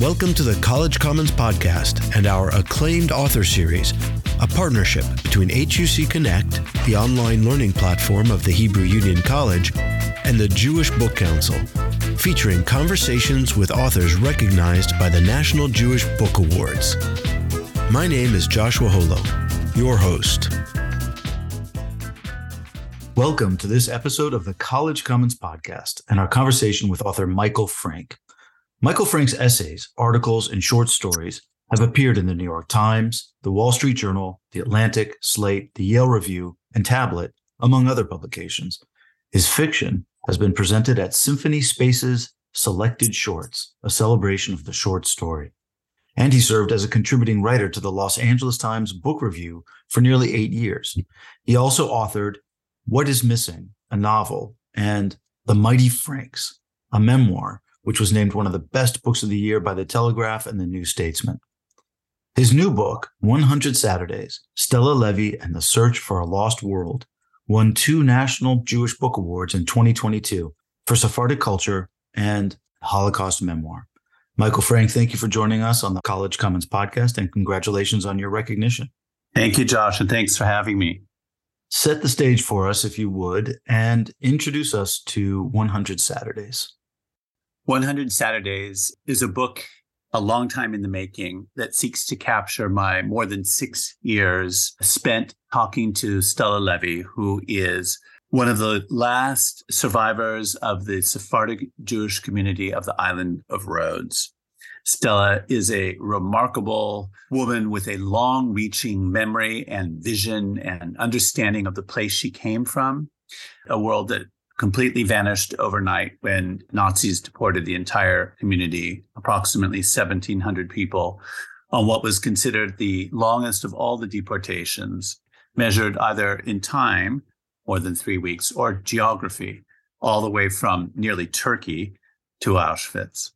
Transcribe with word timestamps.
Welcome 0.00 0.32
to 0.34 0.44
the 0.44 0.56
College 0.60 1.00
Commons 1.00 1.32
Podcast 1.32 2.14
and 2.16 2.28
our 2.28 2.54
acclaimed 2.54 3.10
author 3.10 3.42
series, 3.42 3.92
a 4.40 4.46
partnership 4.46 5.04
between 5.24 5.48
HUC 5.48 6.08
Connect, 6.08 6.60
the 6.86 6.94
online 6.94 7.44
learning 7.44 7.72
platform 7.72 8.30
of 8.30 8.44
the 8.44 8.52
Hebrew 8.52 8.84
Union 8.84 9.20
College, 9.22 9.76
and 9.76 10.38
the 10.38 10.46
Jewish 10.46 10.92
Book 10.92 11.16
Council, 11.16 11.58
featuring 12.16 12.62
conversations 12.62 13.56
with 13.56 13.72
authors 13.72 14.14
recognized 14.14 14.96
by 15.00 15.08
the 15.08 15.20
National 15.20 15.66
Jewish 15.66 16.04
Book 16.16 16.38
Awards. 16.38 16.94
My 17.90 18.06
name 18.06 18.36
is 18.36 18.46
Joshua 18.46 18.88
Holo, 18.88 19.20
your 19.74 19.96
host. 19.96 20.52
Welcome 23.16 23.56
to 23.56 23.66
this 23.66 23.88
episode 23.88 24.32
of 24.32 24.44
the 24.44 24.54
College 24.54 25.02
Commons 25.02 25.36
Podcast 25.36 26.02
and 26.08 26.20
our 26.20 26.28
conversation 26.28 26.88
with 26.88 27.02
author 27.02 27.26
Michael 27.26 27.66
Frank. 27.66 28.16
Michael 28.80 29.06
Frank's 29.06 29.34
essays, 29.34 29.88
articles, 29.98 30.48
and 30.48 30.62
short 30.62 30.88
stories 30.88 31.42
have 31.72 31.80
appeared 31.80 32.16
in 32.16 32.26
the 32.26 32.34
New 32.34 32.44
York 32.44 32.68
Times, 32.68 33.32
the 33.42 33.50
Wall 33.50 33.72
Street 33.72 33.96
Journal, 33.96 34.40
the 34.52 34.60
Atlantic, 34.60 35.16
Slate, 35.20 35.74
the 35.74 35.84
Yale 35.84 36.06
Review, 36.06 36.56
and 36.76 36.86
Tablet, 36.86 37.34
among 37.58 37.88
other 37.88 38.04
publications. 38.04 38.80
His 39.32 39.48
fiction 39.48 40.06
has 40.28 40.38
been 40.38 40.52
presented 40.52 41.00
at 41.00 41.12
Symphony 41.12 41.60
Space's 41.60 42.32
Selected 42.52 43.16
Shorts, 43.16 43.74
a 43.82 43.90
celebration 43.90 44.54
of 44.54 44.64
the 44.64 44.72
short 44.72 45.08
story. 45.08 45.50
And 46.16 46.32
he 46.32 46.40
served 46.40 46.70
as 46.70 46.84
a 46.84 46.88
contributing 46.88 47.42
writer 47.42 47.68
to 47.68 47.80
the 47.80 47.92
Los 47.92 48.16
Angeles 48.16 48.58
Times 48.58 48.92
Book 48.92 49.22
Review 49.22 49.64
for 49.88 50.00
nearly 50.00 50.34
eight 50.34 50.52
years. 50.52 50.96
He 51.42 51.56
also 51.56 51.88
authored 51.88 52.36
what 52.86 53.08
is 53.08 53.24
Missing, 53.24 53.70
a 53.90 53.96
novel, 53.96 54.54
and 54.72 55.16
The 55.46 55.56
Mighty 55.56 55.88
Franks, 55.88 56.60
a 56.92 57.00
memoir, 57.00 57.60
which 57.88 58.00
was 58.00 58.12
named 58.12 58.34
one 58.34 58.44
of 58.44 58.52
the 58.52 58.58
best 58.58 59.02
books 59.02 59.22
of 59.22 59.30
the 59.30 59.38
year 59.38 59.60
by 59.60 59.72
The 59.72 59.86
Telegraph 59.86 60.44
and 60.44 60.60
The 60.60 60.66
New 60.66 60.84
Statesman. 60.84 61.40
His 62.36 62.52
new 62.52 62.70
book, 62.70 63.08
100 63.20 63.78
Saturdays 63.78 64.42
Stella 64.54 64.92
Levi 64.92 65.38
and 65.40 65.54
the 65.54 65.62
Search 65.62 65.98
for 65.98 66.18
a 66.18 66.26
Lost 66.26 66.62
World, 66.62 67.06
won 67.46 67.72
two 67.72 68.02
National 68.02 68.56
Jewish 68.56 68.94
Book 68.98 69.16
Awards 69.16 69.54
in 69.54 69.64
2022 69.64 70.54
for 70.86 70.96
Sephardic 70.96 71.40
culture 71.40 71.88
and 72.12 72.58
Holocaust 72.82 73.40
memoir. 73.40 73.86
Michael 74.36 74.60
Frank, 74.60 74.90
thank 74.90 75.14
you 75.14 75.18
for 75.18 75.26
joining 75.26 75.62
us 75.62 75.82
on 75.82 75.94
the 75.94 76.02
College 76.02 76.36
Commons 76.36 76.66
podcast 76.66 77.16
and 77.16 77.32
congratulations 77.32 78.04
on 78.04 78.18
your 78.18 78.28
recognition. 78.28 78.90
Thank 79.34 79.56
you, 79.56 79.64
Josh, 79.64 79.98
and 79.98 80.10
thanks 80.10 80.36
for 80.36 80.44
having 80.44 80.78
me 80.78 81.04
set 81.70 82.02
the 82.02 82.08
stage 82.10 82.42
for 82.42 82.68
us, 82.68 82.84
if 82.84 82.98
you 82.98 83.08
would, 83.08 83.56
and 83.66 84.10
introduce 84.20 84.74
us 84.74 85.00
to 85.04 85.44
100 85.44 86.02
Saturdays. 86.02 86.74
100 87.68 88.10
Saturdays 88.10 88.96
is 89.06 89.20
a 89.20 89.28
book 89.28 89.62
a 90.14 90.20
long 90.22 90.48
time 90.48 90.72
in 90.72 90.80
the 90.80 90.88
making 90.88 91.46
that 91.56 91.74
seeks 91.74 92.06
to 92.06 92.16
capture 92.16 92.70
my 92.70 93.02
more 93.02 93.26
than 93.26 93.44
six 93.44 93.94
years 94.00 94.74
spent 94.80 95.34
talking 95.52 95.92
to 95.92 96.22
Stella 96.22 96.60
Levi, 96.60 97.02
who 97.02 97.42
is 97.46 97.98
one 98.30 98.48
of 98.48 98.56
the 98.56 98.86
last 98.88 99.62
survivors 99.70 100.54
of 100.54 100.86
the 100.86 101.02
Sephardic 101.02 101.68
Jewish 101.84 102.20
community 102.20 102.72
of 102.72 102.86
the 102.86 102.98
island 102.98 103.42
of 103.50 103.66
Rhodes. 103.66 104.32
Stella 104.86 105.42
is 105.50 105.70
a 105.70 105.94
remarkable 106.00 107.10
woman 107.30 107.68
with 107.68 107.86
a 107.86 107.98
long 107.98 108.54
reaching 108.54 109.12
memory 109.12 109.68
and 109.68 110.02
vision 110.02 110.58
and 110.58 110.96
understanding 110.96 111.66
of 111.66 111.74
the 111.74 111.82
place 111.82 112.12
she 112.12 112.30
came 112.30 112.64
from, 112.64 113.10
a 113.68 113.78
world 113.78 114.08
that 114.08 114.22
completely 114.58 115.04
vanished 115.04 115.54
overnight 115.58 116.12
when 116.20 116.60
Nazis 116.72 117.20
deported 117.20 117.64
the 117.64 117.74
entire 117.74 118.34
community, 118.38 119.04
approximately 119.16 119.78
1,700 119.78 120.68
people, 120.68 121.20
on 121.70 121.86
what 121.86 122.02
was 122.02 122.18
considered 122.18 122.76
the 122.76 123.08
longest 123.12 123.64
of 123.64 123.72
all 123.72 123.96
the 123.96 124.06
deportations, 124.06 125.20
measured 125.56 125.96
either 125.98 126.36
in 126.40 126.60
time, 126.60 127.22
more 127.66 127.78
than 127.78 127.94
three 127.94 128.18
weeks, 128.18 128.50
or 128.52 128.74
geography, 128.74 129.64
all 130.00 130.20
the 130.20 130.30
way 130.30 130.48
from 130.48 130.90
nearly 130.94 131.26
Turkey 131.26 131.94
to 132.40 132.54
Auschwitz. 132.54 133.30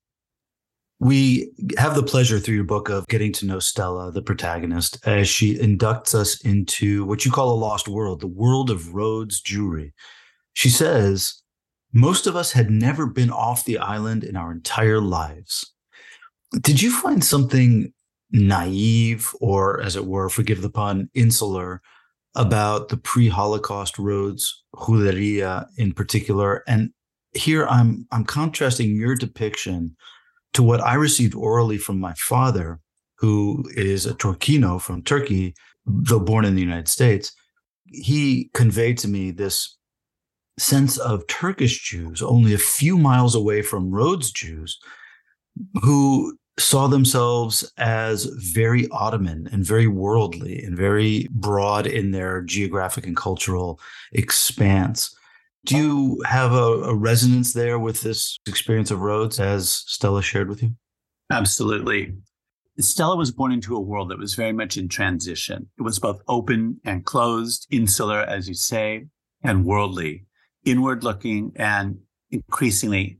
We 0.98 1.50
have 1.78 1.94
the 1.94 2.02
pleasure 2.02 2.38
through 2.38 2.54
your 2.54 2.64
book 2.64 2.88
of 2.88 3.06
getting 3.08 3.32
to 3.34 3.46
know 3.46 3.58
Stella, 3.58 4.12
the 4.12 4.22
protagonist, 4.22 4.98
as 5.06 5.28
she 5.28 5.58
inducts 5.58 6.14
us 6.14 6.40
into 6.42 7.04
what 7.04 7.24
you 7.24 7.30
call 7.32 7.52
a 7.52 7.58
lost 7.58 7.88
world, 7.88 8.20
the 8.20 8.28
world 8.28 8.70
of 8.70 8.94
Rhodes 8.94 9.42
Jewry. 9.42 9.92
She 10.52 10.68
says, 10.68 11.42
most 11.92 12.26
of 12.26 12.36
us 12.36 12.52
had 12.52 12.70
never 12.70 13.06
been 13.06 13.30
off 13.30 13.64
the 13.64 13.78
island 13.78 14.24
in 14.24 14.36
our 14.36 14.50
entire 14.50 15.00
lives. 15.00 15.72
Did 16.60 16.80
you 16.80 16.90
find 16.90 17.22
something 17.22 17.92
naive 18.30 19.30
or, 19.40 19.80
as 19.82 19.96
it 19.96 20.06
were, 20.06 20.28
forgive 20.28 20.62
the 20.62 20.70
pun, 20.70 21.10
insular 21.14 21.82
about 22.34 22.88
the 22.88 22.96
pre 22.96 23.28
Holocaust 23.28 23.98
Rhodes, 23.98 24.64
Juderia 24.74 25.66
in 25.76 25.92
particular? 25.92 26.62
And 26.66 26.92
here 27.34 27.66
I'm, 27.66 28.06
I'm 28.10 28.24
contrasting 28.24 28.96
your 28.96 29.14
depiction 29.14 29.96
to 30.54 30.62
what 30.62 30.80
I 30.80 30.94
received 30.94 31.34
orally 31.34 31.78
from 31.78 31.98
my 31.98 32.14
father, 32.14 32.80
who 33.18 33.64
is 33.74 34.06
a 34.06 34.14
Turkino 34.14 34.80
from 34.80 35.02
Turkey, 35.02 35.54
though 35.86 36.20
born 36.20 36.44
in 36.44 36.54
the 36.54 36.60
United 36.60 36.88
States. 36.88 37.32
He 37.86 38.50
conveyed 38.54 38.98
to 38.98 39.08
me 39.08 39.30
this 39.30 39.76
sense 40.62 40.96
of 40.98 41.26
Turkish 41.26 41.82
Jews 41.82 42.22
only 42.22 42.54
a 42.54 42.58
few 42.58 42.96
miles 42.96 43.34
away 43.34 43.62
from 43.62 43.90
Rhodes 43.90 44.30
Jews 44.30 44.78
who 45.82 46.36
saw 46.58 46.86
themselves 46.86 47.70
as 47.78 48.24
very 48.24 48.86
Ottoman 48.88 49.48
and 49.52 49.64
very 49.64 49.86
worldly 49.86 50.62
and 50.62 50.76
very 50.76 51.26
broad 51.30 51.86
in 51.86 52.10
their 52.10 52.42
geographic 52.42 53.06
and 53.06 53.16
cultural 53.16 53.80
expanse. 54.12 55.14
Do 55.64 55.76
you 55.76 56.22
have 56.26 56.52
a, 56.52 56.82
a, 56.82 56.94
resonance 56.94 57.52
there 57.52 57.78
with 57.78 58.02
this 58.02 58.38
experience 58.46 58.90
of 58.90 59.00
Rhodes 59.00 59.40
as 59.40 59.84
Stella 59.86 60.22
shared 60.22 60.48
with 60.48 60.62
you? 60.62 60.74
Absolutely. 61.30 62.14
Stella 62.78 63.16
was 63.16 63.30
born 63.30 63.52
into 63.52 63.76
a 63.76 63.80
world 63.80 64.10
that 64.10 64.18
was 64.18 64.34
very 64.34 64.52
much 64.52 64.76
in 64.76 64.88
transition. 64.88 65.68
It 65.78 65.82
was 65.82 65.98
both 65.98 66.20
open 66.26 66.80
and 66.84 67.04
closed, 67.04 67.66
insular, 67.70 68.20
as 68.20 68.48
you 68.48 68.54
say, 68.54 69.06
and 69.42 69.64
worldly, 69.64 70.24
inward 70.64 71.04
looking 71.04 71.52
and 71.56 71.98
increasingly 72.30 73.18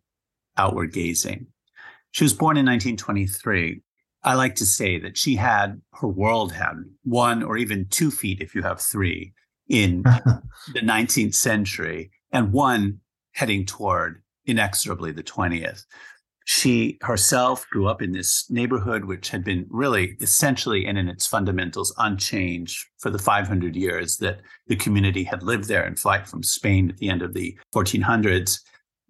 outward 0.57 0.93
gazing. 0.93 1.47
She 2.13 2.25
was 2.25 2.35
born 2.35 2.57
in 2.57 2.67
1923. 2.67 3.83
I 4.25 4.35
like 4.35 4.55
to 4.57 4.67
say 4.67 4.99
that 5.01 5.17
she 5.19 5.35
had, 5.35 5.81
her 5.95 6.09
world 6.09 6.53
had 6.53 6.75
one 7.05 7.43
or 7.43 7.57
even 7.57 7.87
two 7.89 8.11
feet, 8.11 8.41
if 8.41 8.55
you 8.55 8.63
have 8.63 8.81
three, 8.81 9.33
in 9.69 10.03
the 10.75 10.81
19th 10.81 11.35
century 11.35 12.11
and 12.31 12.53
one 12.53 13.01
heading 13.33 13.67
toward 13.67 14.23
inexorably 14.47 15.13
the 15.13 15.23
20th. 15.23 15.85
She 16.45 16.99
herself 17.03 17.67
grew 17.71 17.87
up 17.87 18.03
in 18.03 18.13
this 18.13 18.51
neighborhood, 18.51 19.05
which 19.05 19.29
had 19.31 19.45
been 19.45 19.67
really 19.71 20.17
essentially 20.21 20.87
and 20.87 20.99
in 20.99 21.09
its 21.09 21.27
fundamentals 21.27 21.95
unchanged 21.99 22.87
for 22.99 23.11
the 23.11 23.19
500 23.19 23.77
years 23.77 24.17
that 24.19 24.41
the 24.67 24.77
community 24.77 25.25
had 25.25 25.43
lived 25.43 25.69
there 25.69 25.87
in 25.87 25.95
flight 25.95 26.27
from 26.27 26.43
Spain 26.43 26.91
at 26.91 26.99
the 26.99 27.09
end 27.09 27.23
of 27.23 27.35
the 27.35 27.57
1400s. 27.75 28.61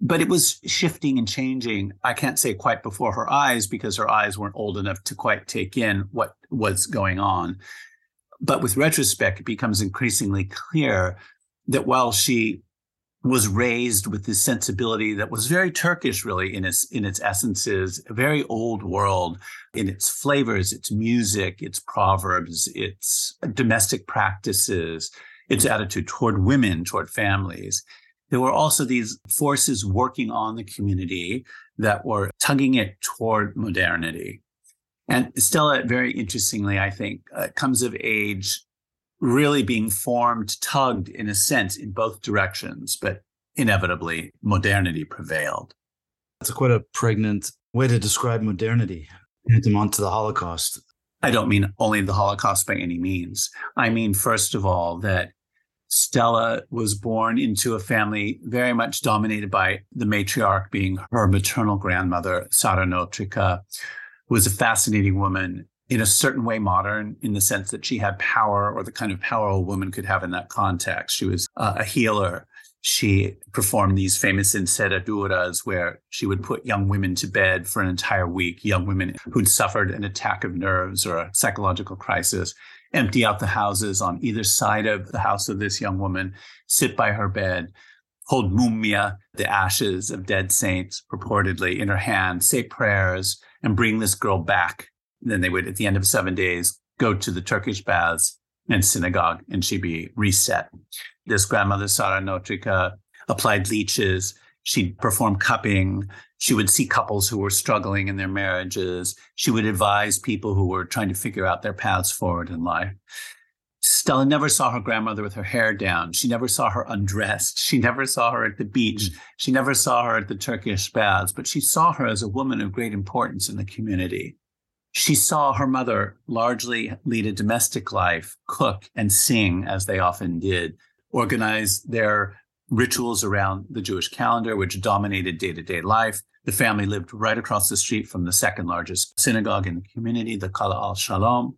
But 0.00 0.20
it 0.20 0.28
was 0.28 0.58
shifting 0.66 1.18
and 1.18 1.28
changing. 1.28 1.92
I 2.02 2.12
can't 2.12 2.38
say 2.38 2.54
quite 2.54 2.82
before 2.82 3.12
her 3.12 3.30
eyes 3.30 3.66
because 3.66 3.96
her 3.96 4.10
eyes 4.10 4.36
weren't 4.36 4.56
old 4.56 4.76
enough 4.76 5.02
to 5.04 5.14
quite 5.14 5.46
take 5.46 5.76
in 5.76 6.08
what 6.10 6.34
was 6.50 6.86
going 6.86 7.20
on. 7.20 7.58
But 8.40 8.60
with 8.60 8.76
retrospect, 8.76 9.38
it 9.38 9.46
becomes 9.46 9.80
increasingly 9.80 10.44
clear 10.44 11.16
that 11.68 11.86
while 11.86 12.10
she 12.10 12.62
was 13.24 13.46
raised 13.46 14.06
with 14.06 14.26
this 14.26 14.42
sensibility 14.42 15.14
that 15.14 15.30
was 15.30 15.46
very 15.46 15.70
Turkish, 15.70 16.24
really, 16.24 16.54
in 16.54 16.64
its 16.64 16.90
in 16.90 17.04
its 17.04 17.20
essences, 17.20 18.02
a 18.08 18.14
very 18.14 18.42
old 18.44 18.82
world 18.82 19.38
in 19.74 19.88
its 19.88 20.08
flavors, 20.08 20.72
its 20.72 20.90
music, 20.90 21.62
its 21.62 21.78
proverbs, 21.78 22.68
its 22.74 23.36
domestic 23.54 24.06
practices, 24.06 25.10
its 25.48 25.64
attitude 25.64 26.08
toward 26.08 26.44
women, 26.44 26.84
toward 26.84 27.08
families. 27.08 27.84
There 28.30 28.40
were 28.40 28.50
also 28.50 28.84
these 28.84 29.18
forces 29.28 29.84
working 29.84 30.30
on 30.30 30.56
the 30.56 30.64
community 30.64 31.44
that 31.78 32.04
were 32.04 32.30
tugging 32.40 32.74
it 32.74 32.96
toward 33.02 33.56
modernity. 33.56 34.40
And 35.08 35.30
Stella, 35.36 35.82
very 35.84 36.12
interestingly, 36.12 36.78
I 36.78 36.90
think, 36.90 37.20
uh, 37.36 37.48
comes 37.54 37.82
of 37.82 37.94
age 38.00 38.64
really 39.22 39.62
being 39.62 39.88
formed, 39.88 40.60
tugged 40.60 41.08
in 41.08 41.28
a 41.28 41.34
sense 41.34 41.76
in 41.76 41.92
both 41.92 42.20
directions, 42.22 42.98
but 43.00 43.22
inevitably 43.54 44.32
modernity 44.42 45.04
prevailed. 45.04 45.74
That's 46.40 46.50
quite 46.50 46.72
a 46.72 46.82
pregnant 46.92 47.52
way 47.72 47.86
to 47.86 48.00
describe 48.00 48.42
modernity, 48.42 49.08
tantamount 49.48 49.94
to 49.94 50.00
the 50.02 50.10
Holocaust. 50.10 50.82
I 51.22 51.30
don't 51.30 51.48
mean 51.48 51.72
only 51.78 52.00
the 52.00 52.12
Holocaust 52.12 52.66
by 52.66 52.74
any 52.74 52.98
means. 52.98 53.48
I 53.76 53.90
mean, 53.90 54.12
first 54.12 54.56
of 54.56 54.66
all, 54.66 54.98
that 54.98 55.30
Stella 55.86 56.62
was 56.70 56.96
born 56.96 57.38
into 57.38 57.76
a 57.76 57.78
family 57.78 58.40
very 58.42 58.72
much 58.72 59.02
dominated 59.02 59.52
by 59.52 59.82
the 59.92 60.04
matriarch 60.04 60.68
being 60.72 60.98
her 61.12 61.28
maternal 61.28 61.76
grandmother, 61.76 62.48
Sara 62.50 62.86
Notrika, 62.86 63.60
who 64.26 64.34
was 64.34 64.48
a 64.48 64.50
fascinating 64.50 65.20
woman 65.20 65.68
in 65.92 66.00
a 66.00 66.06
certain 66.06 66.44
way 66.44 66.58
modern 66.58 67.14
in 67.20 67.34
the 67.34 67.40
sense 67.40 67.70
that 67.70 67.84
she 67.84 67.98
had 67.98 68.18
power 68.18 68.72
or 68.72 68.82
the 68.82 68.90
kind 68.90 69.12
of 69.12 69.20
power 69.20 69.50
a 69.50 69.60
woman 69.60 69.92
could 69.92 70.06
have 70.06 70.24
in 70.24 70.30
that 70.30 70.48
context. 70.48 71.14
She 71.14 71.26
was 71.26 71.46
uh, 71.58 71.74
a 71.76 71.84
healer. 71.84 72.46
She 72.80 73.36
performed 73.52 73.98
these 73.98 74.16
famous 74.16 74.54
enceraduras 74.54 75.66
where 75.66 76.00
she 76.08 76.24
would 76.24 76.42
put 76.42 76.64
young 76.64 76.88
women 76.88 77.14
to 77.16 77.26
bed 77.26 77.68
for 77.68 77.82
an 77.82 77.90
entire 77.90 78.26
week, 78.26 78.64
young 78.64 78.86
women 78.86 79.16
who'd 79.30 79.48
suffered 79.48 79.90
an 79.90 80.02
attack 80.02 80.44
of 80.44 80.54
nerves 80.54 81.04
or 81.04 81.18
a 81.18 81.30
psychological 81.34 81.94
crisis, 81.94 82.54
empty 82.94 83.22
out 83.22 83.38
the 83.38 83.46
houses 83.46 84.00
on 84.00 84.18
either 84.22 84.44
side 84.44 84.86
of 84.86 85.12
the 85.12 85.18
house 85.18 85.50
of 85.50 85.58
this 85.58 85.78
young 85.78 85.98
woman, 85.98 86.32
sit 86.68 86.96
by 86.96 87.12
her 87.12 87.28
bed, 87.28 87.70
hold 88.28 88.50
mumia, 88.50 89.18
the 89.34 89.46
ashes 89.46 90.10
of 90.10 90.24
dead 90.24 90.50
saints 90.50 91.02
purportedly 91.12 91.78
in 91.78 91.88
her 91.88 91.98
hand, 91.98 92.42
say 92.42 92.62
prayers, 92.62 93.38
and 93.62 93.76
bring 93.76 93.98
this 93.98 94.14
girl 94.14 94.38
back 94.38 94.88
then 95.30 95.40
they 95.40 95.48
would, 95.48 95.68
at 95.68 95.76
the 95.76 95.86
end 95.86 95.96
of 95.96 96.06
seven 96.06 96.34
days, 96.34 96.78
go 96.98 97.14
to 97.14 97.30
the 97.30 97.40
Turkish 97.40 97.82
baths 97.82 98.38
and 98.68 98.84
synagogue, 98.84 99.42
and 99.50 99.64
she'd 99.64 99.82
be 99.82 100.10
reset. 100.16 100.68
This 101.26 101.44
grandmother, 101.44 101.88
Sara 101.88 102.20
Notrika, 102.20 102.94
applied 103.28 103.70
leeches. 103.70 104.34
She'd 104.64 104.98
perform 104.98 105.36
cupping. 105.36 106.08
She 106.38 106.54
would 106.54 106.70
see 106.70 106.86
couples 106.86 107.28
who 107.28 107.38
were 107.38 107.50
struggling 107.50 108.08
in 108.08 108.16
their 108.16 108.28
marriages. 108.28 109.16
She 109.34 109.50
would 109.50 109.64
advise 109.64 110.18
people 110.18 110.54
who 110.54 110.68
were 110.68 110.84
trying 110.84 111.08
to 111.08 111.14
figure 111.14 111.46
out 111.46 111.62
their 111.62 111.72
paths 111.72 112.12
forward 112.12 112.50
in 112.50 112.62
life. 112.62 112.92
Stella 113.80 114.24
never 114.24 114.48
saw 114.48 114.70
her 114.70 114.80
grandmother 114.80 115.24
with 115.24 115.34
her 115.34 115.42
hair 115.42 115.74
down. 115.74 116.12
She 116.12 116.28
never 116.28 116.46
saw 116.46 116.70
her 116.70 116.84
undressed. 116.88 117.58
She 117.58 117.78
never 117.78 118.06
saw 118.06 118.30
her 118.30 118.44
at 118.44 118.56
the 118.56 118.64
beach. 118.64 119.10
She 119.38 119.50
never 119.50 119.74
saw 119.74 120.04
her 120.04 120.16
at 120.16 120.28
the 120.28 120.36
Turkish 120.36 120.92
baths, 120.92 121.32
but 121.32 121.48
she 121.48 121.60
saw 121.60 121.92
her 121.92 122.06
as 122.06 122.22
a 122.22 122.28
woman 122.28 122.60
of 122.60 122.70
great 122.70 122.92
importance 122.92 123.48
in 123.48 123.56
the 123.56 123.64
community. 123.64 124.36
She 124.92 125.14
saw 125.14 125.54
her 125.54 125.66
mother 125.66 126.18
largely 126.26 126.94
lead 127.04 127.26
a 127.26 127.32
domestic 127.32 127.92
life, 127.92 128.36
cook 128.46 128.90
and 128.94 129.10
sing 129.10 129.64
as 129.66 129.86
they 129.86 129.98
often 129.98 130.38
did, 130.38 130.76
organize 131.10 131.82
their 131.82 132.38
rituals 132.68 133.24
around 133.24 133.66
the 133.70 133.80
Jewish 133.80 134.08
calendar, 134.08 134.54
which 134.54 134.80
dominated 134.80 135.38
day 135.38 135.52
to 135.52 135.62
day 135.62 135.80
life. 135.80 136.20
The 136.44 136.52
family 136.52 136.86
lived 136.86 137.14
right 137.14 137.38
across 137.38 137.68
the 137.68 137.76
street 137.76 138.08
from 138.08 138.24
the 138.24 138.32
second 138.32 138.66
largest 138.66 139.18
synagogue 139.18 139.66
in 139.66 139.76
the 139.76 139.88
community, 139.92 140.36
the 140.36 140.48
Kahal 140.48 140.94
Shalom. 140.94 141.56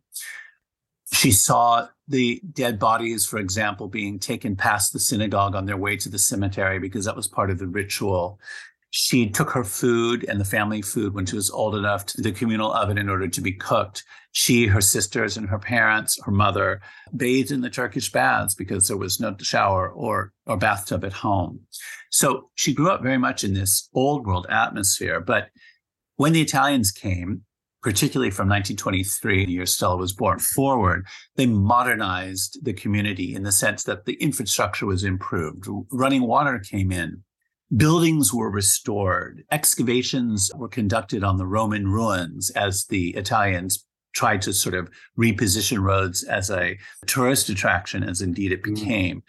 She 1.13 1.33
saw 1.33 1.89
the 2.07 2.41
dead 2.53 2.79
bodies, 2.79 3.27
for 3.27 3.39
example, 3.39 3.89
being 3.89 4.19
taken 4.19 4.57
past 4.57 4.93
the 4.93 4.99
synagogue 5.01 5.55
on 5.55 5.65
their 5.67 5.77
way 5.77 5.97
to 5.97 6.09
the 6.09 6.19
cemetery 6.19 6.79
because 6.79 7.05
that 7.07 7.17
was 7.17 7.29
part 7.29 7.51
of 7.51 7.59
the 7.59 7.67
ritual. 7.67 8.39
She 8.97 9.29
took 9.29 9.51
her 9.51 9.65
food 9.65 10.25
and 10.29 10.41
the 10.41 10.45
family 10.45 10.81
food 10.81 11.15
when 11.15 11.27
she 11.27 11.35
was 11.35 11.51
old 11.51 11.75
enough 11.75 12.07
to 12.07 12.23
the 12.23 12.31
communal 12.31 12.73
oven 12.73 12.97
in 12.97 13.09
order 13.09 13.27
to 13.27 13.41
be 13.41 13.51
cooked. 13.51 14.05
She, 14.31 14.69
her 14.69 14.81
sisters, 14.81 15.37
and 15.37 15.49
her 15.49 15.59
parents, 15.59 16.17
her 16.25 16.31
mother, 16.31 16.81
bathed 17.17 17.51
in 17.51 17.61
the 17.61 17.71
Turkish 17.71 18.13
baths 18.13 18.55
because 18.55 18.87
there 18.87 18.97
was 18.97 19.19
no 19.19 19.35
shower 19.41 19.91
or, 19.91 20.33
or 20.47 20.57
bathtub 20.57 21.05
at 21.05 21.13
home. 21.13 21.63
So 22.13 22.51
she 22.55 22.73
grew 22.73 22.89
up 22.89 23.03
very 23.03 23.19
much 23.19 23.43
in 23.43 23.53
this 23.53 23.89
old 23.95 24.29
world 24.29 24.47
atmosphere. 24.49 25.19
But 25.19 25.49
when 26.15 26.33
the 26.33 26.43
Italians 26.43 26.93
came, 26.93 27.43
particularly 27.83 28.31
from 28.31 28.49
1923, 28.49 29.47
the 29.47 29.53
year 29.55 29.67
Stella 29.67 29.97
was 29.97 30.13
born 30.13 30.39
forward, 30.39 31.05
they 31.35 31.47
modernized 31.47 32.65
the 32.65 32.73
community 32.73 33.35
in 33.35 33.43
the 33.43 33.51
sense 33.51 33.83
that 33.83 34.05
the 34.05 34.15
infrastructure 34.15 34.87
was 34.87 35.03
improved. 35.03 35.67
Running 35.91 36.23
water 36.23 36.61
came 36.61 36.93
in. 36.93 37.25
Buildings 37.75 38.33
were 38.33 38.51
restored. 38.51 39.45
Excavations 39.51 40.51
were 40.55 40.69
conducted 40.69 41.25
on 41.25 41.39
the 41.39 41.47
Roman 41.47 41.89
ruins 41.89 42.51
as 42.51 42.85
the 42.87 43.11
Italians 43.17 43.85
tried 44.15 44.41
to 44.43 44.53
sort 44.53 44.75
of 44.75 44.89
reposition 45.19 45.83
Rhodes 45.83 46.23
as 46.25 46.51
a 46.51 46.79
tourist 47.07 47.49
attraction, 47.49 48.05
as 48.05 48.21
indeed 48.21 48.53
it 48.53 48.63
mm. 48.63 48.75
became. 48.75 49.23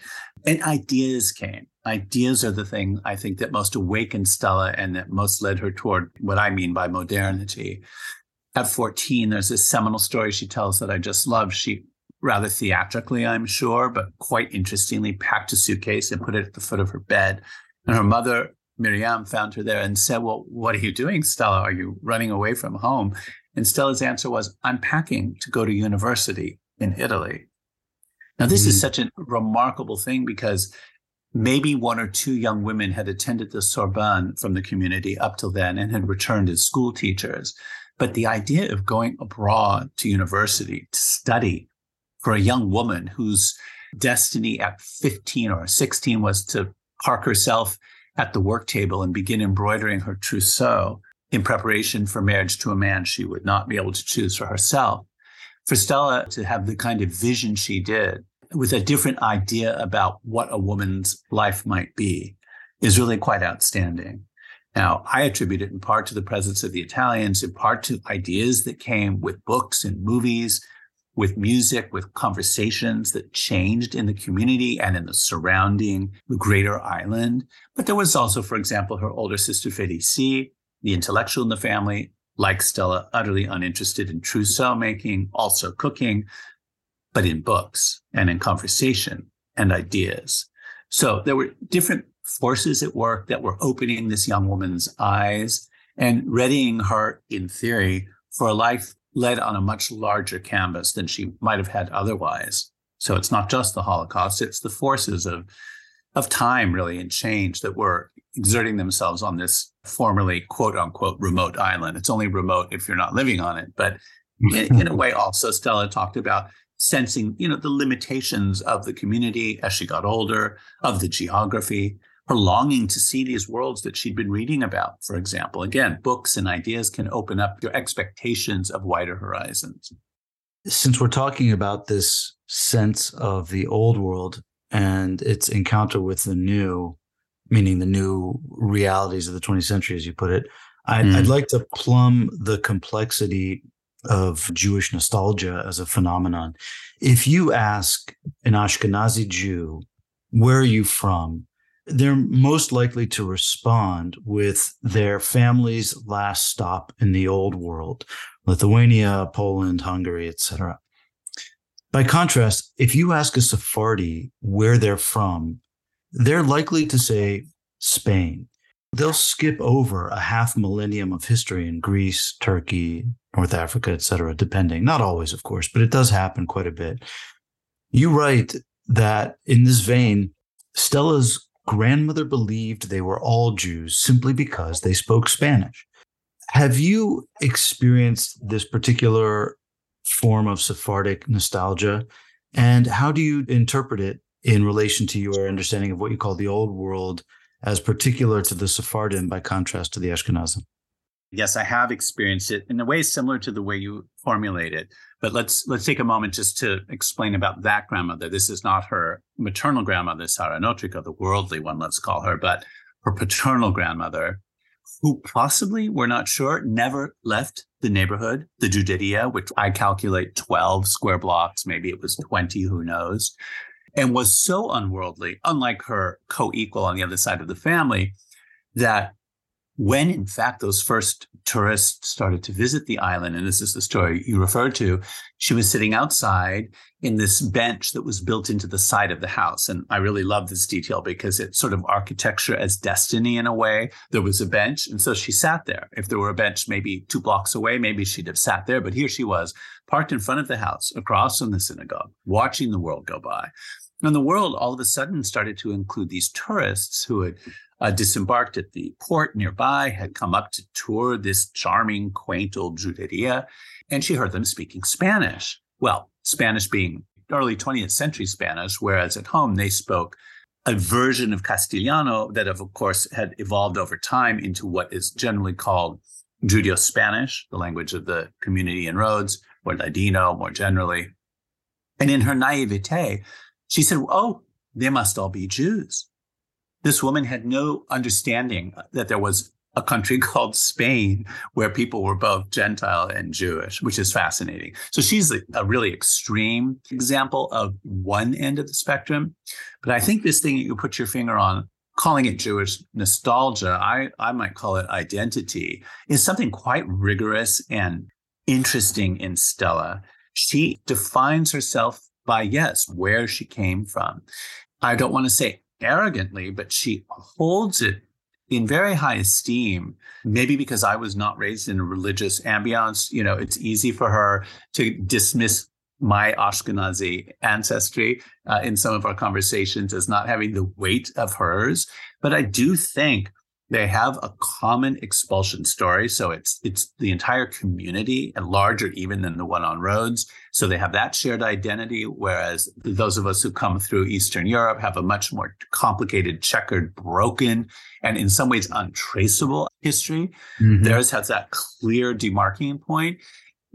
And 0.45 0.61
ideas 0.63 1.31
came. 1.31 1.67
Ideas 1.85 2.45
are 2.45 2.51
the 2.51 2.65
thing 2.65 2.99
I 3.03 3.15
think 3.15 3.39
that 3.39 3.51
most 3.51 3.75
awakened 3.75 4.27
Stella 4.27 4.73
and 4.77 4.95
that 4.95 5.09
most 5.09 5.41
led 5.41 5.59
her 5.59 5.71
toward 5.71 6.11
what 6.19 6.38
I 6.38 6.49
mean 6.49 6.73
by 6.73 6.88
modernity. 6.88 7.83
At 8.55 8.67
14, 8.67 9.29
there's 9.29 9.49
this 9.49 9.65
seminal 9.65 9.99
story 9.99 10.31
she 10.31 10.47
tells 10.47 10.79
that 10.79 10.89
I 10.89 10.97
just 10.97 11.27
love. 11.27 11.53
She 11.53 11.83
rather 12.21 12.47
theatrically, 12.47 13.25
I'm 13.25 13.45
sure, 13.45 13.89
but 13.89 14.17
quite 14.19 14.53
interestingly, 14.53 15.13
packed 15.13 15.51
a 15.51 15.55
suitcase 15.55 16.11
and 16.11 16.21
put 16.21 16.35
it 16.35 16.47
at 16.47 16.53
the 16.53 16.61
foot 16.61 16.79
of 16.79 16.89
her 16.89 16.99
bed 16.99 17.41
and 17.87 17.95
her 17.95 18.03
mother, 18.03 18.55
Miriam, 18.77 19.25
found 19.25 19.53
her 19.55 19.63
there 19.63 19.81
and 19.81 19.97
said, 19.97 20.17
Well, 20.17 20.45
what 20.47 20.75
are 20.75 20.79
you 20.79 20.91
doing, 20.91 21.23
Stella? 21.23 21.61
Are 21.61 21.71
you 21.71 21.97
running 22.01 22.31
away 22.31 22.53
from 22.53 22.75
home? 22.75 23.15
And 23.55 23.65
Stella's 23.65 24.01
answer 24.01 24.29
was, 24.29 24.57
I'm 24.63 24.79
packing 24.79 25.37
to 25.41 25.49
go 25.49 25.65
to 25.65 25.71
university 25.71 26.59
in 26.77 26.93
Italy. 26.99 27.47
Now, 28.37 28.47
this 28.47 28.61
mm-hmm. 28.61 28.69
is 28.69 28.81
such 28.81 28.99
a 28.99 29.09
remarkable 29.17 29.97
thing 29.97 30.25
because 30.25 30.73
maybe 31.33 31.75
one 31.75 31.99
or 31.99 32.07
two 32.07 32.33
young 32.33 32.63
women 32.63 32.91
had 32.91 33.07
attended 33.07 33.51
the 33.51 33.61
Sorbonne 33.61 34.35
from 34.35 34.53
the 34.53 34.61
community 34.61 35.17
up 35.17 35.38
till 35.38 35.51
then 35.51 35.77
and 35.77 35.91
had 35.91 36.07
returned 36.07 36.49
as 36.49 36.65
school 36.65 36.91
teachers. 36.91 37.53
But 37.97 38.13
the 38.13 38.27
idea 38.27 38.71
of 38.73 38.85
going 38.85 39.15
abroad 39.21 39.89
to 39.97 40.09
university 40.09 40.88
to 40.91 40.99
study 40.99 41.69
for 42.19 42.33
a 42.33 42.39
young 42.39 42.71
woman 42.71 43.07
whose 43.07 43.57
destiny 43.97 44.59
at 44.59 44.81
15 44.81 45.51
or 45.51 45.67
16 45.67 46.21
was 46.21 46.43
to 46.47 46.73
park 47.03 47.25
herself 47.25 47.77
at 48.18 48.33
the 48.33 48.39
work 48.39 48.68
table 48.68 49.03
and 49.03 49.13
begin 49.13 49.42
embroidering 49.42 50.01
her 50.01 50.15
trousseau 50.15 51.01
in 51.31 51.44
preparation 51.44 52.06
for 52.06 52.21
marriage 52.21 52.59
to 52.59 52.71
a 52.71 52.75
man 52.75 53.03
she 53.03 53.25
would 53.25 53.45
not 53.45 53.68
be 53.68 53.75
able 53.75 53.92
to 53.92 54.06
choose 54.06 54.36
for 54.36 54.45
herself. 54.45 55.06
For 55.65 55.75
Stella 55.75 56.27
to 56.30 56.44
have 56.44 56.65
the 56.65 56.75
kind 56.75 57.01
of 57.01 57.09
vision 57.09 57.56
she 57.56 57.80
did 57.80 58.24
with 58.53 58.71
a 58.74 58.80
different 58.80 59.21
idea 59.21 59.77
about 59.77 60.19
what 60.24 60.47
a 60.51 60.57
woman's 60.57 61.21
life 61.31 61.65
might 61.65 61.95
be 61.95 62.36
is 62.81 63.00
really 63.00 63.18
quite 63.18 63.44
outstanding. 63.44 64.25
Now, 64.75 65.03
I 65.12 65.24
attribute 65.24 65.62
it 65.62 65.71
in 65.71 65.80
part 65.80 66.06
to 66.07 66.13
the 66.13 66.21
presence 66.21 66.63
of 66.63 66.71
the 66.71 66.81
Italians, 66.81 67.44
in 67.44 67.53
part 67.53 67.81
to 67.83 68.01
ideas 68.07 68.65
that 68.65 68.80
came 68.80 69.21
with 69.21 69.44
books 69.45 69.83
and 69.83 70.03
movies 70.03 70.65
with 71.15 71.38
music, 71.38 71.94
with 71.94 72.13
conversations 72.13 73.13
that 73.13 73.33
changed 73.33 73.95
in 73.95 74.06
the 74.06 74.13
community 74.13 74.79
and 74.79 74.97
in 74.97 75.06
the 75.06 75.13
surrounding 75.13 76.12
greater 76.38 76.81
island. 76.81 77.45
But 77.75 77.85
there 77.85 77.95
was 77.95 78.15
also, 78.15 78.41
for 78.41 78.56
example, 78.56 78.97
her 78.97 79.09
older 79.09 79.38
sister 79.38 79.69
Felicie, 79.69 80.51
the 80.81 80.94
intellectual 80.94 81.44
in 81.44 81.50
the 81.50 81.57
family, 81.57 82.12
like 82.38 82.62
Stella, 82.62 83.09
utterly 83.13 83.45
uninterested 83.45 84.09
in 84.09 84.19
trousseau 84.19 84.75
making, 84.75 85.29
also 85.34 85.72
cooking, 85.72 86.25
but 87.13 87.25
in 87.25 87.41
books 87.41 88.01
and 88.13 88.29
in 88.29 88.39
conversation 88.39 89.27
and 89.55 89.72
ideas. 89.72 90.50
So 90.89 91.22
there 91.24 91.38
were 91.38 91.51
different 91.69 92.05
forces 92.24 92.84
at 92.84 92.95
work 92.95 93.27
that 93.27 93.41
were 93.41 93.57
opening 93.62 94.10
this 94.10 94.27
young 94.27 94.50
woman's 94.50 94.93
eyes 95.00 95.69
and 95.98 96.24
readying 96.27 96.81
her, 96.81 97.22
in 97.29 97.48
theory, 97.48 98.07
for 98.31 98.50
a 98.50 98.53
life 98.53 98.95
led 99.15 99.39
on 99.39 99.55
a 99.55 99.62
much 99.62 99.91
larger 99.91 100.39
canvas 100.39 100.91
than 100.91 101.07
she 101.07 101.31
might 101.39 101.57
have 101.57 101.69
had 101.69 101.89
otherwise. 101.89 102.72
So 102.98 103.15
it's 103.15 103.31
not 103.31 103.50
just 103.50 103.74
the 103.74 103.84
Holocaust, 103.84 104.41
it's 104.41 104.60
the 104.60 104.69
forces 104.69 105.25
of, 105.25 105.45
of 106.15 106.29
time 106.29 106.74
really 106.74 107.00
and 107.00 107.12
change 107.12 107.62
that 107.62 107.75
were 107.75 108.12
exerting 108.36 108.77
themselves 108.77 109.24
on 109.24 109.38
this 109.38 109.72
formerly 109.86 110.41
quote 110.41 110.75
unquote 110.75 111.17
remote 111.19 111.57
island. 111.57 111.98
It's 111.98 112.10
only 112.10 112.27
remote 112.27 112.67
if 112.72 112.88
you're 112.88 112.98
not 112.98 113.15
living 113.15 113.39
on 113.39 113.57
it. 113.57 113.74
But 113.75 113.98
in, 114.39 114.79
in 114.81 114.88
a 114.88 114.95
way, 114.95 115.12
also, 115.12 115.51
Stella 115.51 115.89
talked 115.89 116.17
about 116.17 116.50
sensing, 116.77 117.36
you 117.38 117.48
know, 117.48 117.55
the 117.55 117.69
limitations 117.69 118.62
of 118.62 118.86
the 118.86 118.93
community 118.93 119.60
as 119.63 119.72
she 119.74 119.88
got 119.88 120.03
older, 120.03 120.57
of 120.84 121.00
the 121.00 121.07
geography, 121.07 121.98
her 122.27 122.36
longing 122.36 122.88
to 122.88 123.00
see 123.00 123.24
these 123.24 123.48
worlds 123.48 123.82
that 123.84 123.96
she'd 123.96 124.15
been 124.15 124.32
reading 124.32 124.63
about, 124.63 125.03
for 125.03 125.15
example. 125.15 125.62
Again, 125.62 126.00
books 126.01 126.38
and 126.38 126.48
ideas 126.48 126.89
can 126.89 127.08
open 127.12 127.39
up 127.39 127.62
your 127.62 127.75
expectations 127.75 128.72
of 128.72 128.84
wider 128.84 129.15
horizons. 129.15 129.91
Since 130.65 131.00
we're 131.00 131.08
talking 131.08 131.51
about 131.51 131.86
this 131.86 132.36
sense 132.48 133.13
of 133.13 133.50
the 133.50 133.67
old 133.67 133.98
world 133.98 134.41
and 134.72 135.22
its 135.22 135.50
encounter 135.50 136.01
with 136.01 136.24
the 136.24 136.36
new, 136.36 136.98
meaning 137.50 137.77
the 137.77 137.86
new 137.86 138.39
realities 138.50 139.27
of 139.27 139.36
the 139.36 139.39
20th 139.39 139.63
century, 139.63 139.96
as 139.96 140.05
you 140.08 140.13
put 140.13 140.32
it, 140.32 140.48
I'd, 140.88 141.05
mm. 141.05 141.15
I'd 141.15 141.27
like 141.27 141.48
to 141.48 141.65
plumb 141.75 142.32
the 142.39 142.58
complexity 142.58 143.63
of 144.05 144.51
Jewish 144.53 144.94
nostalgia 144.94 145.63
as 145.67 145.79
a 145.79 145.86
phenomenon. 145.86 146.55
If 147.01 147.27
you 147.27 147.53
ask 147.53 148.13
an 148.44 148.53
Ashkenazi 148.53 149.27
Jew, 149.27 149.84
where 150.32 150.60
are 150.60 150.63
you 150.63 150.84
from? 150.84 151.46
They're 151.88 152.15
most 152.15 152.72
likely 152.72 153.06
to 153.06 153.25
respond 153.25 154.18
with 154.25 154.74
their 154.82 155.20
family's 155.20 155.96
last 156.06 156.48
stop 156.48 156.92
in 157.00 157.12
the 157.12 157.27
old 157.27 157.56
world 157.56 158.06
lithuania 158.46 159.30
poland 159.34 159.82
hungary 159.82 160.27
etc 160.27 160.80
by 161.92 162.04
contrast 162.04 162.74
if 162.77 162.96
you 162.96 163.13
ask 163.13 163.38
a 163.38 163.42
sephardi 163.42 164.32
where 164.42 164.77
they're 164.77 164.98
from 164.98 165.60
they're 166.12 166.44
likely 166.44 166.86
to 166.86 166.98
say 166.98 167.46
spain 167.80 168.48
they'll 168.94 169.13
skip 169.13 169.60
over 169.60 170.08
a 170.08 170.20
half 170.20 170.56
millennium 170.56 171.12
of 171.12 171.25
history 171.25 171.68
in 171.68 171.80
greece 171.80 172.36
turkey 172.39 173.06
North 173.36 173.54
Africa, 173.54 173.92
etc 173.92 174.34
depending. 174.34 174.84
Not 174.84 175.01
always, 175.01 175.34
of 175.34 175.44
course, 175.44 175.70
but 175.72 175.82
it 175.82 175.92
does 175.92 176.10
happen 176.10 176.48
quite 176.48 176.68
a 176.68 176.72
bit. 176.72 177.04
You 177.92 178.10
write 178.10 178.56
that 178.88 179.38
in 179.46 179.63
this 179.63 179.80
vein, 179.80 180.32
Stella's 180.74 181.48
grandmother 181.65 182.25
believed 182.25 182.89
they 182.89 183.01
were 183.01 183.19
all 183.19 183.51
Jews 183.51 183.98
simply 183.98 184.34
because 184.34 184.81
they 184.81 184.93
spoke 184.93 185.29
Spanish. 185.29 185.86
Have 186.50 186.79
you 186.79 187.27
experienced 187.41 188.38
this 188.48 188.65
particular 188.65 189.57
form 190.05 190.48
of 190.48 190.62
Sephardic 190.62 191.27
nostalgia? 191.27 192.05
And 192.53 192.88
how 192.88 193.12
do 193.12 193.22
you 193.22 193.45
interpret 193.48 194.00
it 194.00 194.19
in 194.43 194.63
relation 194.63 195.07
to 195.07 195.19
your 195.19 195.48
understanding 195.48 195.91
of 195.91 196.00
what 196.00 196.12
you 196.12 196.17
call 196.17 196.36
the 196.36 196.48
old 196.48 196.72
world 196.72 197.24
as 197.63 197.79
particular 197.79 198.41
to 198.43 198.53
the 198.53 198.67
Sephardim 198.67 199.27
by 199.27 199.39
contrast 199.39 199.93
to 199.93 200.00
the 200.00 200.10
Ashkenazim? 200.10 200.63
Yes, 201.32 201.55
I 201.55 201.63
have 201.63 201.91
experienced 201.91 202.51
it 202.51 202.65
in 202.70 202.79
a 202.79 202.86
way 202.86 203.01
similar 203.03 203.39
to 203.39 203.51
the 203.51 203.62
way 203.62 203.75
you 203.75 204.08
formulate 204.24 204.74
it. 204.74 204.88
But 205.22 205.34
let's 205.34 205.67
let's 205.67 205.86
take 205.86 206.00
a 206.00 206.03
moment 206.03 206.34
just 206.34 206.58
to 206.60 206.79
explain 206.89 207.36
about 207.36 207.63
that 207.63 207.88
grandmother. 207.88 208.29
This 208.29 208.50
is 208.50 208.63
not 208.63 208.86
her 208.86 209.22
maternal 209.38 209.84
grandmother, 209.84 210.27
Sarah 210.27 210.60
Notrika, 210.60 211.03
the 211.03 211.12
worldly 211.12 211.60
one, 211.60 211.79
let's 211.79 212.00
call 212.00 212.22
her, 212.22 212.38
but 212.38 212.63
her 213.03 213.12
paternal 213.12 213.72
grandmother, 213.72 214.39
who 215.01 215.22
possibly, 215.22 215.89
we're 215.89 216.08
not 216.08 216.27
sure, 216.27 216.62
never 216.62 217.15
left 217.24 217.65
the 217.82 217.89
neighborhood, 217.89 218.48
the 218.60 218.67
Juderia, 218.67 219.32
which 219.32 219.50
I 219.58 219.70
calculate 219.70 220.36
12 220.36 220.88
square 220.88 221.20
blocks, 221.20 221.65
maybe 221.65 221.89
it 221.89 222.01
was 222.01 222.15
20, 222.15 222.63
who 222.63 222.84
knows, 222.84 223.36
and 223.96 224.13
was 224.13 224.36
so 224.36 224.72
unworldly, 224.72 225.39
unlike 225.44 225.84
her 225.84 226.20
co 226.29 226.51
equal 226.53 226.86
on 226.86 226.96
the 226.96 227.03
other 227.03 227.17
side 227.17 227.41
of 227.41 227.48
the 227.48 227.55
family, 227.55 228.13
that 228.74 229.13
when 229.77 230.10
in 230.10 230.25
fact 230.25 230.62
those 230.62 230.82
first 230.82 231.27
tourists 231.46 232.10
started 232.10 232.44
to 232.44 232.51
visit 232.51 232.86
the 232.86 233.00
island, 233.00 233.36
and 233.36 233.46
this 233.46 233.62
is 233.62 233.74
the 233.74 233.82
story 233.82 234.24
you 234.25 234.39
referred 234.39 234.74
to, 234.75 235.01
she 235.38 235.53
was 235.53 235.70
sitting 235.70 235.94
outside 235.94 236.70
in 237.01 237.17
this 237.17 237.41
bench 237.41 237.91
that 237.91 238.01
was 238.01 238.22
built 238.22 238.50
into 238.50 238.65
the 238.65 238.79
side 238.79 239.12
of 239.12 239.22
the 239.22 239.27
house. 239.27 239.70
And 239.70 239.86
I 239.89 239.98
really 239.98 240.24
love 240.24 240.50
this 240.50 240.65
detail 240.65 241.01
because 241.01 241.39
it's 241.39 241.60
sort 241.60 241.74
of 241.74 241.86
architecture 241.88 242.55
as 242.55 242.77
destiny 242.77 243.38
in 243.38 243.46
a 243.46 243.53
way. 243.53 243.91
There 244.12 244.22
was 244.22 244.41
a 244.41 244.46
bench, 244.46 244.88
and 244.88 245.00
so 245.00 245.13
she 245.13 245.32
sat 245.32 245.65
there. 245.65 245.89
If 245.96 246.08
there 246.08 246.20
were 246.20 246.29
a 246.29 246.34
bench 246.34 246.67
maybe 246.67 247.01
two 247.08 247.22
blocks 247.22 247.53
away, 247.53 247.77
maybe 247.77 248.05
she'd 248.05 248.27
have 248.27 248.39
sat 248.39 248.65
there. 248.65 248.82
But 248.82 248.94
here 248.94 249.10
she 249.10 249.24
was, 249.24 249.53
parked 249.88 250.12
in 250.12 250.20
front 250.20 250.39
of 250.39 250.48
the 250.48 250.58
house, 250.58 250.91
across 250.96 251.38
from 251.39 251.51
the 251.51 251.60
synagogue, 251.60 252.12
watching 252.25 252.72
the 252.72 252.79
world 252.79 253.05
go 253.05 253.20
by. 253.20 253.50
And 254.01 254.15
the 254.15 254.21
world 254.21 254.55
all 254.55 254.73
of 254.73 254.79
a 254.79 254.85
sudden 254.85 255.23
started 255.23 255.57
to 255.59 255.71
include 255.71 256.09
these 256.09 256.29
tourists 256.29 257.03
who 257.05 257.21
had 257.21 257.35
uh, 257.81 257.91
disembarked 257.91 258.57
at 258.57 258.71
the 258.73 258.93
port 259.01 259.35
nearby, 259.35 259.89
had 259.89 260.15
come 260.15 260.33
up 260.33 260.51
to 260.51 260.63
tour 260.73 261.17
this 261.17 261.49
charming, 261.51 262.11
quaint 262.11 262.57
old 262.57 262.77
juderia, 262.77 263.45
and 263.89 264.03
she 264.03 264.15
heard 264.15 264.31
them 264.31 264.45
speaking 264.45 264.83
Spanish. 264.83 265.59
Well, 265.79 266.09
Spanish 266.23 266.67
being 266.67 267.03
early 267.31 267.55
20th 267.55 267.91
century 267.91 268.25
Spanish, 268.25 268.81
whereas 268.81 269.17
at 269.17 269.27
home 269.27 269.55
they 269.55 269.69
spoke 269.69 270.15
a 270.65 270.73
version 270.73 271.33
of 271.33 271.43
Castellano 271.43 272.31
that, 272.31 272.47
of 272.47 272.61
course, 272.73 273.11
had 273.11 273.35
evolved 273.37 273.77
over 273.77 273.97
time 273.97 274.39
into 274.39 274.65
what 274.65 274.91
is 274.91 275.11
generally 275.11 275.53
called 275.53 275.99
Judeo 276.43 276.77
Spanish, 276.77 277.47
the 277.51 277.57
language 277.57 277.93
of 277.93 278.05
the 278.05 278.29
community 278.41 278.87
in 278.87 278.97
Rhodes, 278.97 279.41
or 279.63 279.75
Ladino 279.75 280.35
more 280.35 280.51
generally. 280.51 281.09
And 281.99 282.09
in 282.09 282.21
her 282.21 282.35
naivete, 282.35 283.23
she 283.67 283.81
said, 283.84 284.00
Oh, 284.10 284.41
they 284.74 284.89
must 284.89 285.17
all 285.17 285.29
be 285.29 285.48
Jews. 285.48 286.07
This 286.84 287.01
woman 287.01 287.24
had 287.24 287.45
no 287.45 287.86
understanding 287.89 288.74
that 288.91 289.07
there 289.07 289.19
was 289.19 289.51
a 289.75 289.81
country 289.81 290.17
called 290.19 290.55
Spain 290.55 291.25
where 291.53 291.69
people 291.69 292.03
were 292.03 292.15
both 292.15 292.50
Gentile 292.51 293.07
and 293.07 293.34
Jewish, 293.34 293.81
which 293.81 294.00
is 294.00 294.13
fascinating. 294.13 294.75
So 294.91 295.01
she's 295.01 295.31
a, 295.31 295.65
really 295.65 295.91
extreme 295.93 296.79
example 296.91 297.50
of 297.51 297.75
one 297.84 298.36
end 298.36 298.60
of 298.60 298.67
the 298.67 298.74
spectrum. 298.74 299.36
But 299.81 299.93
I 299.93 300.00
think 300.00 300.24
this 300.24 300.39
thing 300.39 300.57
you 300.57 300.75
put 300.75 301.00
your 301.00 301.07
finger 301.07 301.38
on, 301.38 301.69
calling 301.98 302.25
it 302.25 302.39
Jewish 302.39 302.84
nostalgia, 302.93 303.79
I, 303.81 304.10
I 304.19 304.31
might 304.31 304.53
call 304.53 304.75
it 304.75 304.88
identity, 304.89 305.84
is 306.07 306.24
something 306.24 306.51
quite 306.51 306.88
rigorous 306.88 307.65
and 307.69 308.07
interesting 308.48 309.17
in 309.17 309.36
Stella. 309.36 310.01
She 310.34 310.81
defines 310.86 311.51
herself 311.51 312.01
by, 312.25 312.44
yes, 312.44 312.89
where 312.89 313.27
she 313.27 313.46
came 313.46 313.86
from. 313.86 314.22
I 314.82 314.96
don't 314.96 315.13
want 315.13 315.25
to 315.25 315.29
say 315.29 315.62
arrogantly, 315.82 316.51
but 316.51 316.72
she 316.72 317.05
holds 317.10 317.82
it 317.82 318.01
in 318.50 318.67
very 318.67 318.94
high 318.94 319.15
esteem. 319.15 319.96
Maybe 320.24 320.55
because 320.55 320.84
I 320.84 320.96
was 320.96 321.15
not 321.15 321.38
raised 321.38 321.70
in 321.70 321.79
a 321.79 321.84
religious 321.84 322.41
ambiance, 322.41 323.12
you 323.12 323.24
know, 323.24 323.36
it's 323.36 323.58
easy 323.58 323.91
for 323.91 324.10
her 324.10 324.46
to 324.74 324.91
dismiss 324.91 325.67
my 326.00 326.34
Ashkenazi 326.34 327.32
ancestry 327.41 328.22
uh, 328.48 328.60
in 328.63 328.75
some 328.75 328.94
of 328.94 329.05
our 329.05 329.13
conversations 329.13 329.94
as 329.94 330.10
not 330.10 330.27
having 330.27 330.53
the 330.53 330.70
weight 330.75 331.12
of 331.15 331.34
hers. 331.34 331.88
But 332.22 332.34
I 332.34 332.41
do 332.41 332.75
think 332.75 333.32
they 333.69 333.88
have 333.88 334.17
a 334.22 334.31
common 334.39 334.98
expulsion 335.01 335.65
story. 335.65 336.07
So 336.07 336.31
it's 336.31 336.60
it's 336.63 336.93
the 337.00 337.12
entire 337.12 337.48
community 337.48 338.31
and 338.36 338.48
larger 338.48 338.88
even 338.89 339.22
than 339.22 339.38
the 339.38 339.45
one 339.45 339.63
on 339.63 339.79
Rhodes. 339.79 340.29
So 340.51 340.67
they 340.67 340.77
have 340.77 340.91
that 340.91 341.15
shared 341.15 341.41
identity, 341.41 342.03
whereas 342.03 342.69
those 342.84 343.17
of 343.17 343.25
us 343.25 343.41
who 343.41 343.51
come 343.51 343.79
through 343.79 344.05
Eastern 344.05 344.45
Europe 344.45 344.79
have 344.79 344.98
a 344.98 345.01
much 345.01 345.34
more 345.34 345.55
complicated, 345.72 346.41
checkered, 346.41 346.93
broken, 346.95 347.67
and 348.03 348.17
in 348.17 348.29
some 348.29 348.50
ways 348.50 348.69
untraceable 348.72 349.67
history. 349.81 350.31
Mm-hmm. 350.60 350.84
Theirs 350.84 351.10
has 351.12 351.27
that 351.29 351.50
clear 351.51 352.13
demarking 352.13 352.79
point. 352.79 353.19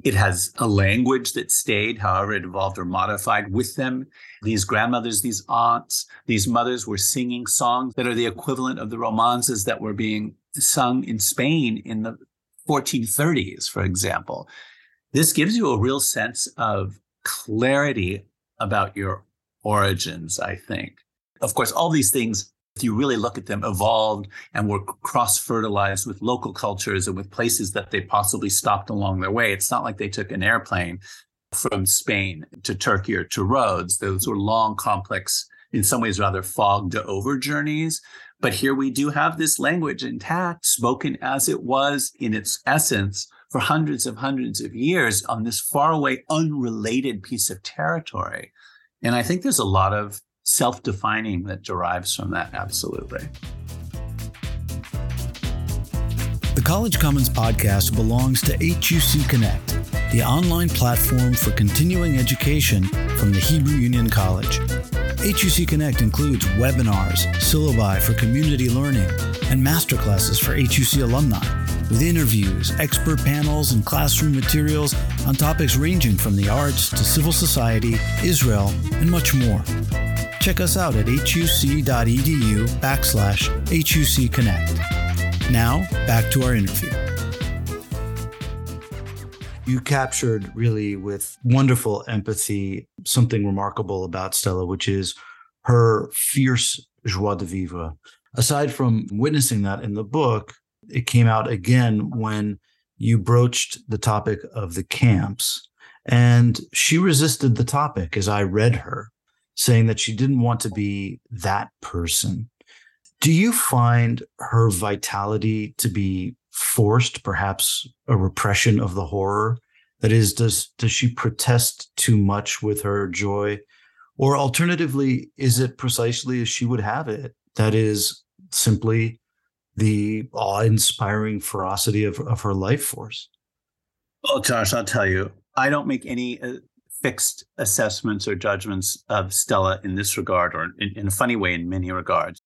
It 0.02 0.14
has 0.14 0.52
a 0.58 0.66
language 0.66 1.32
that 1.34 1.50
stayed, 1.50 1.98
however, 1.98 2.32
it 2.32 2.44
evolved 2.44 2.78
or 2.78 2.84
modified 2.84 3.52
with 3.52 3.76
them. 3.76 4.06
These 4.42 4.64
grandmothers, 4.64 5.20
these 5.20 5.44
aunts, 5.48 6.06
these 6.26 6.48
mothers 6.48 6.86
were 6.86 6.98
singing 6.98 7.46
songs 7.46 7.94
that 7.94 8.06
are 8.06 8.14
the 8.14 8.26
equivalent 8.26 8.78
of 8.78 8.90
the 8.90 8.98
romances 8.98 9.64
that 9.64 9.80
were 9.80 9.92
being 9.92 10.34
sung 10.54 11.04
in 11.04 11.18
Spain 11.18 11.82
in 11.84 12.02
the 12.02 12.16
1430s, 12.68 13.68
for 13.68 13.82
example. 13.84 14.48
This 15.12 15.32
gives 15.32 15.56
you 15.56 15.70
a 15.70 15.78
real 15.78 16.00
sense 16.00 16.46
of 16.56 17.00
clarity 17.24 18.24
about 18.58 18.96
your 18.96 19.24
origins, 19.62 20.38
I 20.38 20.56
think. 20.56 20.98
Of 21.40 21.54
course, 21.54 21.72
all 21.72 21.90
these 21.90 22.10
things 22.10 22.52
if 22.76 22.84
you 22.84 22.94
really 22.94 23.16
look 23.16 23.36
at 23.36 23.46
them, 23.46 23.64
evolved 23.64 24.28
and 24.54 24.68
were 24.68 24.84
cross 24.84 25.38
fertilized 25.38 26.06
with 26.06 26.22
local 26.22 26.52
cultures 26.52 27.08
and 27.08 27.16
with 27.16 27.30
places 27.30 27.72
that 27.72 27.90
they 27.90 28.00
possibly 28.00 28.48
stopped 28.48 28.90
along 28.90 29.20
their 29.20 29.30
way. 29.30 29.52
It's 29.52 29.70
not 29.70 29.82
like 29.82 29.98
they 29.98 30.08
took 30.08 30.30
an 30.30 30.42
airplane 30.42 31.00
from 31.52 31.84
Spain 31.84 32.46
to 32.62 32.74
Turkey 32.74 33.16
or 33.16 33.24
to 33.24 33.44
Rhodes. 33.44 33.98
Those 33.98 34.26
were 34.26 34.36
long, 34.36 34.76
complex, 34.76 35.46
in 35.72 35.82
some 35.82 36.00
ways 36.00 36.20
rather 36.20 36.42
fogged 36.42 36.96
over 36.96 37.38
journeys. 37.38 38.00
But 38.40 38.54
here 38.54 38.74
we 38.74 38.90
do 38.90 39.10
have 39.10 39.36
this 39.36 39.58
language 39.58 40.04
intact, 40.04 40.64
spoken 40.64 41.18
as 41.20 41.48
it 41.48 41.62
was 41.62 42.12
in 42.18 42.34
its 42.34 42.60
essence 42.66 43.28
for 43.50 43.58
hundreds 43.58 44.06
of 44.06 44.16
hundreds 44.16 44.60
of 44.60 44.74
years 44.74 45.24
on 45.24 45.42
this 45.42 45.60
faraway, 45.60 46.22
unrelated 46.30 47.22
piece 47.22 47.50
of 47.50 47.62
territory. 47.62 48.52
And 49.02 49.14
I 49.14 49.22
think 49.22 49.42
there's 49.42 49.58
a 49.58 49.64
lot 49.64 49.92
of 49.92 50.20
self 50.50 50.82
defining 50.82 51.44
that 51.44 51.62
derives 51.62 52.14
from 52.14 52.32
that, 52.32 52.52
absolutely. 52.54 53.20
The 56.56 56.62
College 56.64 56.98
Commons 56.98 57.28
podcast 57.28 57.94
belongs 57.94 58.40
to 58.42 58.52
HUC 58.54 59.28
Connect, 59.28 59.78
the 60.10 60.22
online 60.22 60.68
platform 60.68 61.34
for 61.34 61.52
continuing 61.52 62.16
education 62.16 62.82
from 63.16 63.32
the 63.32 63.38
Hebrew 63.38 63.76
Union 63.76 64.10
College. 64.10 64.58
HUC 65.20 65.68
Connect 65.68 66.00
includes 66.00 66.44
webinars, 66.56 67.32
syllabi 67.36 68.00
for 68.00 68.14
community 68.14 68.68
learning, 68.68 69.08
and 69.50 69.64
masterclasses 69.64 70.42
for 70.42 70.56
HUC 70.56 71.02
alumni, 71.02 71.38
with 71.88 72.02
interviews, 72.02 72.72
expert 72.80 73.22
panels, 73.24 73.70
and 73.70 73.86
classroom 73.86 74.34
materials 74.34 74.96
on 75.26 75.36
topics 75.36 75.76
ranging 75.76 76.16
from 76.16 76.34
the 76.34 76.48
arts 76.48 76.90
to 76.90 77.04
civil 77.04 77.32
society, 77.32 77.94
Israel, 78.24 78.72
and 78.94 79.08
much 79.08 79.32
more. 79.32 79.62
Check 80.40 80.60
us 80.60 80.78
out 80.78 80.96
at 80.96 81.04
huc.edu 81.04 82.66
backslash 82.80 83.50
HUC 83.68 84.32
Connect. 84.32 84.72
Now, 85.50 85.86
back 86.06 86.30
to 86.32 86.42
our 86.44 86.54
interview. 86.54 86.90
You 89.66 89.82
captured 89.82 90.50
really 90.54 90.96
with 90.96 91.36
wonderful 91.44 92.04
empathy 92.08 92.88
something 93.04 93.44
remarkable 93.44 94.04
about 94.04 94.34
Stella, 94.34 94.64
which 94.64 94.88
is 94.88 95.14
her 95.64 96.10
fierce 96.14 96.86
joie 97.06 97.34
de 97.34 97.44
vivre. 97.44 97.92
Aside 98.34 98.72
from 98.72 99.08
witnessing 99.12 99.60
that 99.62 99.82
in 99.84 99.92
the 99.92 100.04
book, 100.04 100.54
it 100.88 101.06
came 101.06 101.26
out 101.26 101.48
again 101.48 102.08
when 102.18 102.58
you 102.96 103.18
broached 103.18 103.78
the 103.90 103.98
topic 103.98 104.38
of 104.54 104.72
the 104.72 104.84
camps. 104.84 105.68
And 106.06 106.58
she 106.72 106.96
resisted 106.96 107.56
the 107.56 107.64
topic 107.64 108.16
as 108.16 108.26
I 108.26 108.42
read 108.42 108.76
her 108.76 109.10
saying 109.60 109.84
that 109.84 110.00
she 110.00 110.16
didn't 110.16 110.40
want 110.40 110.58
to 110.58 110.70
be 110.70 111.20
that 111.30 111.68
person. 111.82 112.48
Do 113.20 113.30
you 113.30 113.52
find 113.52 114.22
her 114.38 114.70
vitality 114.70 115.74
to 115.76 115.88
be 115.90 116.34
forced, 116.50 117.22
perhaps 117.22 117.86
a 118.08 118.16
repression 118.16 118.80
of 118.80 118.94
the 118.94 119.04
horror? 119.04 119.58
That 120.00 120.12
is, 120.12 120.32
does 120.32 120.70
does 120.78 120.92
she 120.92 121.12
protest 121.12 121.94
too 121.96 122.16
much 122.16 122.62
with 122.62 122.80
her 122.80 123.06
joy? 123.06 123.58
Or 124.16 124.34
alternatively, 124.34 125.30
is 125.36 125.58
it 125.58 125.76
precisely 125.76 126.40
as 126.40 126.48
she 126.48 126.64
would 126.64 126.80
have 126.80 127.08
it? 127.08 127.34
That 127.56 127.74
is 127.74 128.22
simply 128.50 129.20
the 129.76 130.26
awe-inspiring 130.32 131.40
ferocity 131.40 132.04
of, 132.04 132.18
of 132.20 132.40
her 132.40 132.54
life 132.54 132.82
force. 132.82 133.28
Well, 134.24 134.40
Josh, 134.40 134.72
I'll 134.72 134.84
tell 134.84 135.06
you, 135.06 135.32
I 135.54 135.68
don't 135.68 135.86
make 135.86 136.06
any 136.06 136.40
uh, 136.40 136.54
fixed 137.02 137.44
assessments 137.58 138.28
or 138.28 138.34
judgments 138.34 139.02
of 139.08 139.32
Stella 139.32 139.80
in 139.84 139.94
this 139.94 140.16
regard, 140.16 140.54
or 140.54 140.68
in, 140.78 140.92
in 140.96 141.06
a 141.06 141.10
funny 141.10 141.36
way, 141.36 141.54
in 141.54 141.68
many 141.68 141.90
regards. 141.90 142.40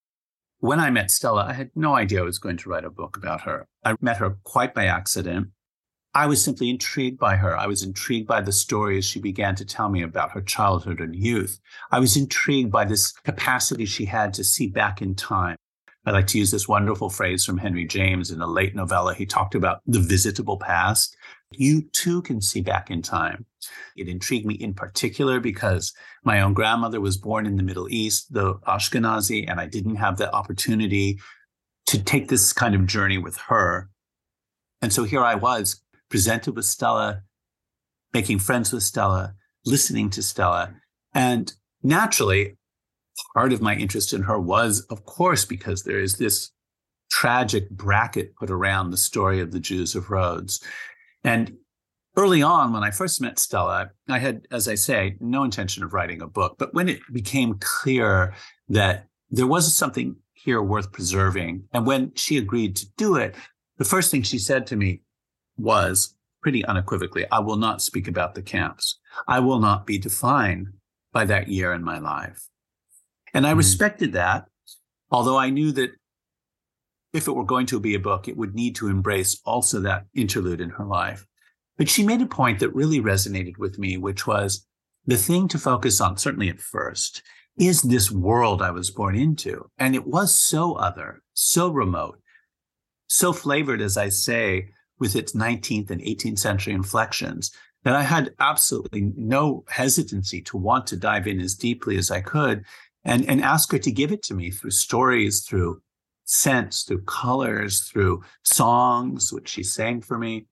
When 0.58 0.80
I 0.80 0.90
met 0.90 1.10
Stella, 1.10 1.44
I 1.44 1.52
had 1.52 1.70
no 1.74 1.94
idea 1.94 2.20
I 2.20 2.24
was 2.24 2.38
going 2.38 2.56
to 2.58 2.68
write 2.68 2.84
a 2.84 2.90
book 2.90 3.16
about 3.16 3.42
her. 3.42 3.66
I 3.84 3.96
met 4.00 4.16
her 4.18 4.38
quite 4.44 4.74
by 4.74 4.86
accident. 4.86 5.48
I 6.14 6.26
was 6.26 6.42
simply 6.42 6.70
intrigued 6.70 7.18
by 7.18 7.36
her. 7.36 7.58
I 7.58 7.66
was 7.66 7.82
intrigued 7.82 8.28
by 8.28 8.40
the 8.40 8.52
stories 8.52 9.04
she 9.04 9.20
began 9.20 9.56
to 9.56 9.64
tell 9.64 9.88
me 9.88 10.02
about 10.02 10.30
her 10.30 10.40
childhood 10.40 11.00
and 11.00 11.14
youth. 11.14 11.60
I 11.90 11.98
was 11.98 12.16
intrigued 12.16 12.70
by 12.70 12.84
this 12.84 13.10
capacity 13.10 13.84
she 13.84 14.04
had 14.04 14.32
to 14.34 14.44
see 14.44 14.68
back 14.68 15.02
in 15.02 15.16
time. 15.16 15.56
I 16.06 16.10
like 16.10 16.26
to 16.28 16.38
use 16.38 16.50
this 16.50 16.68
wonderful 16.68 17.08
phrase 17.08 17.44
from 17.44 17.56
Henry 17.56 17.86
James 17.86 18.30
in 18.30 18.40
a 18.42 18.46
late 18.46 18.74
novella. 18.74 19.14
He 19.14 19.24
talked 19.24 19.54
about 19.54 19.80
the 19.86 20.00
visitable 20.00 20.58
past. 20.58 21.16
You 21.52 21.82
too 21.92 22.20
can 22.22 22.42
see 22.42 22.60
back 22.60 22.90
in 22.90 23.00
time. 23.00 23.46
It 23.96 24.08
intrigued 24.08 24.44
me 24.44 24.54
in 24.54 24.74
particular 24.74 25.40
because 25.40 25.94
my 26.22 26.42
own 26.42 26.52
grandmother 26.52 27.00
was 27.00 27.16
born 27.16 27.46
in 27.46 27.56
the 27.56 27.62
Middle 27.62 27.88
East, 27.88 28.32
the 28.34 28.54
Ashkenazi, 28.66 29.48
and 29.48 29.58
I 29.60 29.66
didn't 29.66 29.96
have 29.96 30.18
the 30.18 30.32
opportunity 30.34 31.18
to 31.86 32.02
take 32.02 32.28
this 32.28 32.52
kind 32.52 32.74
of 32.74 32.86
journey 32.86 33.18
with 33.18 33.36
her. 33.48 33.88
And 34.82 34.92
so 34.92 35.04
here 35.04 35.24
I 35.24 35.36
was 35.36 35.80
presented 36.10 36.54
with 36.54 36.66
Stella, 36.66 37.22
making 38.12 38.40
friends 38.40 38.72
with 38.72 38.82
Stella, 38.82 39.34
listening 39.64 40.10
to 40.10 40.22
Stella. 40.22 40.74
And 41.14 41.52
naturally, 41.82 42.56
part 43.34 43.52
of 43.52 43.62
my 43.62 43.74
interest 43.74 44.12
in 44.12 44.22
her 44.22 44.38
was, 44.38 44.80
of 44.90 45.04
course, 45.04 45.44
because 45.44 45.82
there 45.82 46.00
is 46.00 46.16
this 46.16 46.50
tragic 47.10 47.70
bracket 47.70 48.34
put 48.36 48.50
around 48.50 48.90
the 48.90 48.96
story 48.96 49.40
of 49.40 49.52
the 49.52 49.60
Jews 49.60 49.94
of 49.94 50.10
Rhodes. 50.10 50.60
And 51.22 51.56
early 52.16 52.42
on, 52.42 52.72
when 52.72 52.82
I 52.82 52.90
first 52.90 53.20
met 53.20 53.38
Stella, 53.38 53.90
I 54.08 54.18
had, 54.18 54.46
as 54.50 54.68
I 54.68 54.74
say, 54.74 55.16
no 55.20 55.44
intention 55.44 55.84
of 55.84 55.92
writing 55.92 56.22
a 56.22 56.26
book. 56.26 56.56
But 56.58 56.74
when 56.74 56.88
it 56.88 57.00
became 57.12 57.58
clear 57.60 58.34
that 58.68 59.06
there 59.30 59.46
was 59.46 59.74
something 59.74 60.16
here 60.32 60.62
worth 60.62 60.92
preserving, 60.92 61.64
and 61.72 61.86
when 61.86 62.12
she 62.14 62.36
agreed 62.36 62.76
to 62.76 62.86
do 62.96 63.16
it, 63.16 63.34
the 63.78 63.84
first 63.84 64.10
thing 64.10 64.22
she 64.22 64.38
said 64.38 64.66
to 64.68 64.76
me 64.76 65.00
was 65.56 66.14
pretty 66.42 66.64
unequivocally, 66.66 67.26
I 67.32 67.38
will 67.38 67.56
not 67.56 67.80
speak 67.80 68.06
about 68.06 68.34
the 68.34 68.42
camps. 68.42 68.98
I 69.26 69.40
will 69.40 69.60
not 69.60 69.86
be 69.86 69.98
defined 69.98 70.68
by 71.12 71.24
that 71.24 71.48
year 71.48 71.72
in 71.72 71.82
my 71.82 71.98
life. 71.98 72.48
And 73.34 73.46
I 73.46 73.50
mm-hmm. 73.50 73.58
respected 73.58 74.12
that, 74.12 74.46
although 75.10 75.36
I 75.36 75.50
knew 75.50 75.72
that 75.72 75.90
if 77.12 77.28
it 77.28 77.32
were 77.32 77.44
going 77.44 77.66
to 77.66 77.80
be 77.80 77.94
a 77.94 78.00
book, 78.00 78.26
it 78.28 78.36
would 78.36 78.54
need 78.54 78.74
to 78.76 78.88
embrace 78.88 79.40
also 79.44 79.80
that 79.80 80.06
interlude 80.14 80.60
in 80.60 80.70
her 80.70 80.84
life. 80.84 81.26
But 81.76 81.88
she 81.88 82.04
made 82.04 82.22
a 82.22 82.26
point 82.26 82.60
that 82.60 82.74
really 82.74 83.00
resonated 83.00 83.58
with 83.58 83.78
me, 83.78 83.96
which 83.96 84.26
was 84.26 84.66
the 85.06 85.16
thing 85.16 85.48
to 85.48 85.58
focus 85.58 86.00
on, 86.00 86.16
certainly 86.16 86.48
at 86.48 86.60
first, 86.60 87.22
is 87.58 87.82
this 87.82 88.10
world 88.10 88.62
I 88.62 88.70
was 88.70 88.90
born 88.90 89.16
into. 89.16 89.70
And 89.78 89.94
it 89.94 90.06
was 90.06 90.36
so 90.36 90.74
other, 90.74 91.22
so 91.34 91.68
remote, 91.68 92.20
so 93.06 93.32
flavored, 93.32 93.80
as 93.80 93.96
I 93.96 94.08
say, 94.08 94.70
with 94.98 95.14
its 95.14 95.34
19th 95.34 95.90
and 95.90 96.00
18th 96.00 96.38
century 96.38 96.72
inflections, 96.72 97.52
that 97.84 97.94
I 97.94 98.02
had 98.02 98.34
absolutely 98.40 99.12
no 99.16 99.64
hesitancy 99.68 100.40
to 100.42 100.56
want 100.56 100.86
to 100.88 100.96
dive 100.96 101.26
in 101.26 101.40
as 101.40 101.54
deeply 101.54 101.96
as 101.96 102.10
I 102.10 102.20
could 102.22 102.64
and, 103.04 103.28
and 103.28 103.42
ask 103.42 103.70
her 103.72 103.78
to 103.78 103.90
give 103.90 104.12
it 104.12 104.22
to 104.24 104.34
me 104.34 104.50
through 104.50 104.70
stories, 104.70 105.44
through 105.44 105.80
scents, 106.24 106.84
through 106.84 107.02
colors, 107.02 107.88
through 107.88 108.22
songs, 108.42 109.32
which 109.32 109.48
she 109.48 109.62
sang 109.62 110.00
for 110.00 110.18
me, 110.18 110.46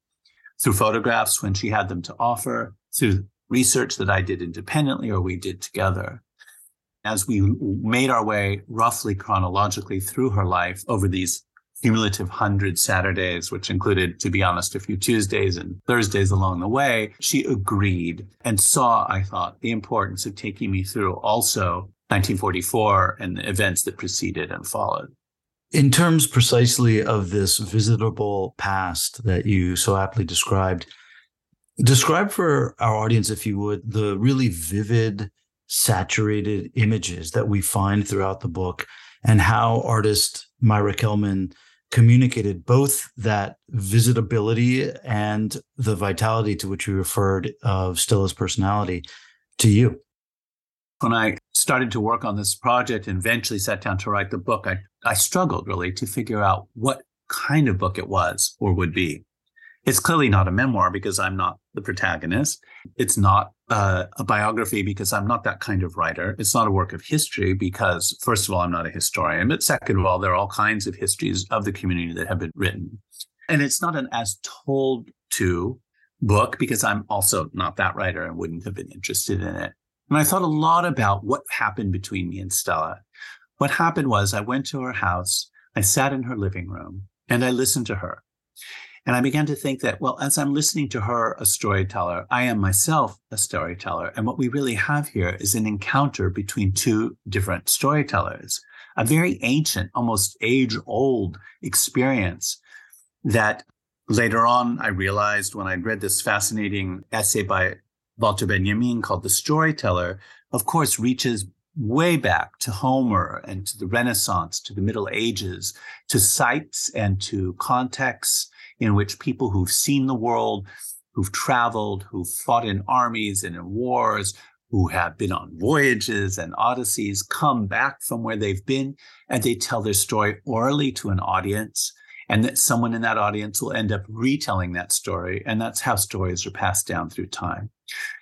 through 0.63 0.75
photographs 0.75 1.43
when 1.43 1.55
she 1.55 1.69
had 1.69 1.89
them 1.89 2.03
to 2.03 2.15
offer, 2.19 2.75
through 2.97 3.25
research 3.49 3.97
that 3.97 4.11
I 4.11 4.23
did 4.23 4.43
independently 4.43 5.11
or 5.11 5.21
we 5.21 5.37
did 5.37 5.61
together. 5.61 6.23
As 7.05 7.27
we 7.27 7.41
made 7.61 8.11
our 8.11 8.25
way 8.25 8.63
roughly 8.69 9.15
chronologically 9.15 9.99
through 9.99 10.31
her 10.31 10.45
life 10.45 10.85
over 10.89 11.09
these 11.09 11.45
cumulative 11.83 12.29
100 12.29 12.79
Saturdays, 12.79 13.51
which 13.51 13.69
included, 13.69 14.21
to 14.21 14.31
be 14.31 14.43
honest, 14.43 14.77
a 14.77 14.81
few 14.81 14.97
Tuesdays 14.97 15.57
and 15.57 15.81
Thursdays 15.87 16.31
along 16.31 16.61
the 16.61 16.69
way, 16.69 17.13
she 17.21 17.43
agreed 17.45 18.27
and 18.45 18.61
saw, 18.61 19.05
I 19.09 19.25
thought, 19.25 19.61
the 19.61 19.73
importance 19.73 20.25
of 20.25 20.37
taking 20.37 20.71
me 20.71 20.85
through 20.85 21.15
also 21.15 21.91
1944 22.13 23.17
and 23.21 23.39
the 23.39 23.49
events 23.49 23.83
that 23.83 23.97
preceded 23.97 24.51
and 24.51 24.67
followed. 24.67 25.15
In 25.71 25.91
terms 25.91 26.27
precisely 26.27 27.03
of 27.03 27.31
this 27.31 27.57
visitable 27.57 28.55
past 28.59 29.25
that 29.25 29.47
you 29.47 29.77
so 29.77 29.97
aptly 29.97 30.25
described, 30.25 30.87
describe 31.79 32.31
for 32.31 32.75
our 32.79 32.95
audience, 32.95 33.31
if 33.31 33.47
you 33.47 33.59
would, 33.59 33.91
the 33.91 34.19
really 34.19 34.49
vivid, 34.49 35.31
saturated 35.69 36.71
images 36.75 37.31
that 37.31 37.49
we 37.49 37.63
find 37.63 38.07
throughout 38.07 38.41
the 38.41 38.49
book 38.49 38.87
and 39.25 39.41
how 39.41 39.81
artist 39.87 40.49
Maira 40.63 40.95
Kalman 40.95 41.53
communicated 41.91 42.67
both 42.67 43.11
that 43.17 43.57
visitability 43.71 44.91
and 45.05 45.57
the 45.79 45.97
vitality 45.97 46.57
to 46.57 46.69
which 46.69 46.87
you 46.87 46.95
referred 46.95 47.53
of 47.63 47.99
Stella's 47.99 48.35
personality 48.35 49.03
to 49.59 49.71
you 49.71 49.99
when 51.03 51.13
I 51.13 51.37
started 51.63 51.93
to 51.93 52.01
work 52.01 52.25
on 52.25 52.37
this 52.37 52.55
project 52.55 53.07
and 53.07 53.19
eventually 53.19 53.59
sat 53.59 53.81
down 53.81 53.97
to 53.99 54.11
write 54.11 54.31
the 54.31 54.39
book, 54.39 54.67
I, 54.67 54.79
I 55.05 55.15
struggled 55.15 55.69
really 55.69 55.93
to 55.93 56.07
figure 56.07 56.43
out 56.43 56.67
what 56.75 57.03
kind 57.29 57.69
of 57.69 57.79
book 57.79 57.99
it 57.99 58.09
was 58.09 58.57
or 58.59 58.75
would 58.75 58.93
be. 58.93 59.25
It's 59.85 60.01
clearly 60.01 60.29
not 60.29 60.49
a 60.49 60.53
memoir 60.53 60.91
because 60.91 61.19
I'm 61.19 61.37
not 61.37 61.59
the 61.75 61.83
protagonist. 61.83 62.63
It's 62.97 63.17
not 63.17 63.53
uh, 63.69 64.05
a 64.17 64.25
biography 64.25 64.83
because 64.83 65.13
I'm 65.13 65.27
not 65.27 65.45
that 65.45 65.61
kind 65.61 65.83
of 65.83 65.97
writer. 65.97 66.37
It's 66.39 66.55
not 66.55 66.69
a 66.69 66.71
work 66.71 66.93
of 66.93 67.03
history 67.03 67.55
because, 67.55 68.17
first 68.21 68.49
of 68.49 68.55
all, 68.55 68.61
I'm 68.61 68.71
not 68.71 68.87
a 68.87 68.91
historian. 68.91 69.49
But 69.49 69.63
second 69.63 69.99
of 69.99 70.07
all, 70.07 70.19
there 70.19 70.33
are 70.33 70.37
all 70.37 70.49
kinds 70.49 70.87
of 70.87 70.95
histories 70.95 71.47
of 71.51 71.65
the 71.65 71.73
community 71.73 72.13
that 72.15 72.29
have 72.29 72.39
been 72.39 72.53
written. 72.55 73.01
And 73.49 73.61
it's 73.61 73.83
not 73.83 73.97
an 73.97 74.09
as 74.13 74.39
told 74.67 75.11
to 75.33 75.81
book 76.21 76.59
because 76.59 76.85
I'm 76.85 77.05
also 77.09 77.51
not 77.53 77.77
that 77.77 77.97
writer 77.97 78.25
and 78.25 78.37
wouldn't 78.37 78.65
have 78.65 78.75
been 78.75 78.91
interested 78.93 79.41
in 79.41 79.57
it. 79.57 79.73
And 80.13 80.21
I 80.21 80.25
thought 80.25 80.43
a 80.43 80.47
lot 80.47 80.85
about 80.85 81.25
what 81.25 81.41
happened 81.49 81.91
between 81.91 82.29
me 82.29 82.39
and 82.39 82.53
Stella. 82.53 83.01
What 83.57 83.71
happened 83.71 84.09
was 84.09 84.35
I 84.35 84.43
went 84.43 84.67
to 84.67 84.83
her 84.83 84.93
house, 84.93 85.49
I 85.75 85.81
sat 85.81 86.13
in 86.13 86.25
her 86.25 86.37
living 86.37 86.69
room, 86.69 87.05
and 87.31 87.43
I 87.43 87.51
listened 87.51 87.87
to 87.87 87.95
her. 87.95 88.23
And 89.07 89.17
I 89.17 89.23
began 89.23 89.47
to 89.47 89.55
think 89.55 89.81
that, 89.81 90.03
well, 90.03 90.19
as 90.21 90.37
I'm 90.37 90.53
listening 90.53 90.91
to 90.91 91.01
her, 91.01 91.35
a 91.39 91.47
storyteller, 91.47 92.27
I 92.31 92.43
am 92.43 92.59
myself 92.59 93.17
a 93.31 93.39
storyteller. 93.39 94.13
And 94.15 94.27
what 94.27 94.37
we 94.37 94.49
really 94.49 94.75
have 94.75 95.09
here 95.09 95.35
is 95.41 95.55
an 95.55 95.67
encounter 95.67 96.29
between 96.29 96.73
two 96.73 97.17
different 97.27 97.71
storytellers, 97.71 98.61
a 98.99 99.07
very 99.07 99.39
ancient, 99.41 99.91
almost 99.95 100.37
age 100.43 100.77
old 100.85 101.39
experience 101.63 102.61
that 103.25 103.65
later 104.11 104.47
on 104.47 104.79
I 104.79 104.89
realized 104.89 105.55
when 105.55 105.69
I 105.69 105.77
read 105.77 106.03
this 106.03 106.21
fascinating 106.21 107.03
essay 107.13 107.45
by 107.45 107.77
Walter 108.19 108.47
Benjamin 108.47 109.03
called 109.03 109.23
The 109.23 109.31
Storyteller, 109.31 110.21
of 110.53 110.65
course, 110.65 110.99
reaches 110.99 111.47
way 111.77 112.17
back 112.17 112.59
to 112.59 112.71
Homer 112.71 113.43
and 113.47 113.67
to 113.67 113.79
the 113.79 113.87
Renaissance, 113.87 114.61
to 114.61 114.75
the 114.75 114.83
Middle 114.83 115.09
Ages, 115.11 115.75
to 116.09 116.21
sites 116.21 116.91
and 116.91 117.21
to 117.23 117.55
contexts 117.55 118.51
in 118.79 118.95
which 118.95 119.19
people 119.19 119.51
who've 119.51 119.71
seen 119.71 120.07
the 120.07 120.15
world, 120.15 120.67
who've 121.13 121.33
traveled, 121.33 122.05
who've 122.11 122.29
fought 122.29 122.67
in 122.67 122.85
armies 122.87 123.45
and 123.45 123.57
in 123.57 123.71
wars, 123.71 124.35
who 124.71 124.89
have 124.89 125.19
been 125.19 125.33
on 125.33 125.51
voyages 125.59 126.39
and 126.39 126.55
odysseys 126.59 127.23
come 127.23 127.67
back 127.67 128.03
from 128.03 128.23
where 128.23 128.37
they've 128.37 128.65
been 128.65 128.97
and 129.29 129.43
they 129.43 129.55
tell 129.55 129.83
their 129.83 129.93
story 129.93 130.41
orally 130.47 130.91
to 130.91 131.11
an 131.11 131.21
audience 131.21 131.93
and 132.33 132.45
that 132.45 132.59
someone 132.59 132.95
in 132.95 133.03
that 133.03 133.19
audience 133.19 133.63
will 133.63 133.73
end 133.73 133.93
up 133.93 134.03
retelling 134.09 134.73
that 134.73 134.91
story 134.91 135.43
and 135.47 135.61
that's 135.61 135.81
how 135.81 135.95
stories 135.95 136.47
are 136.47 136.51
passed 136.51 136.87
down 136.87 137.09
through 137.09 137.27
time 137.27 137.71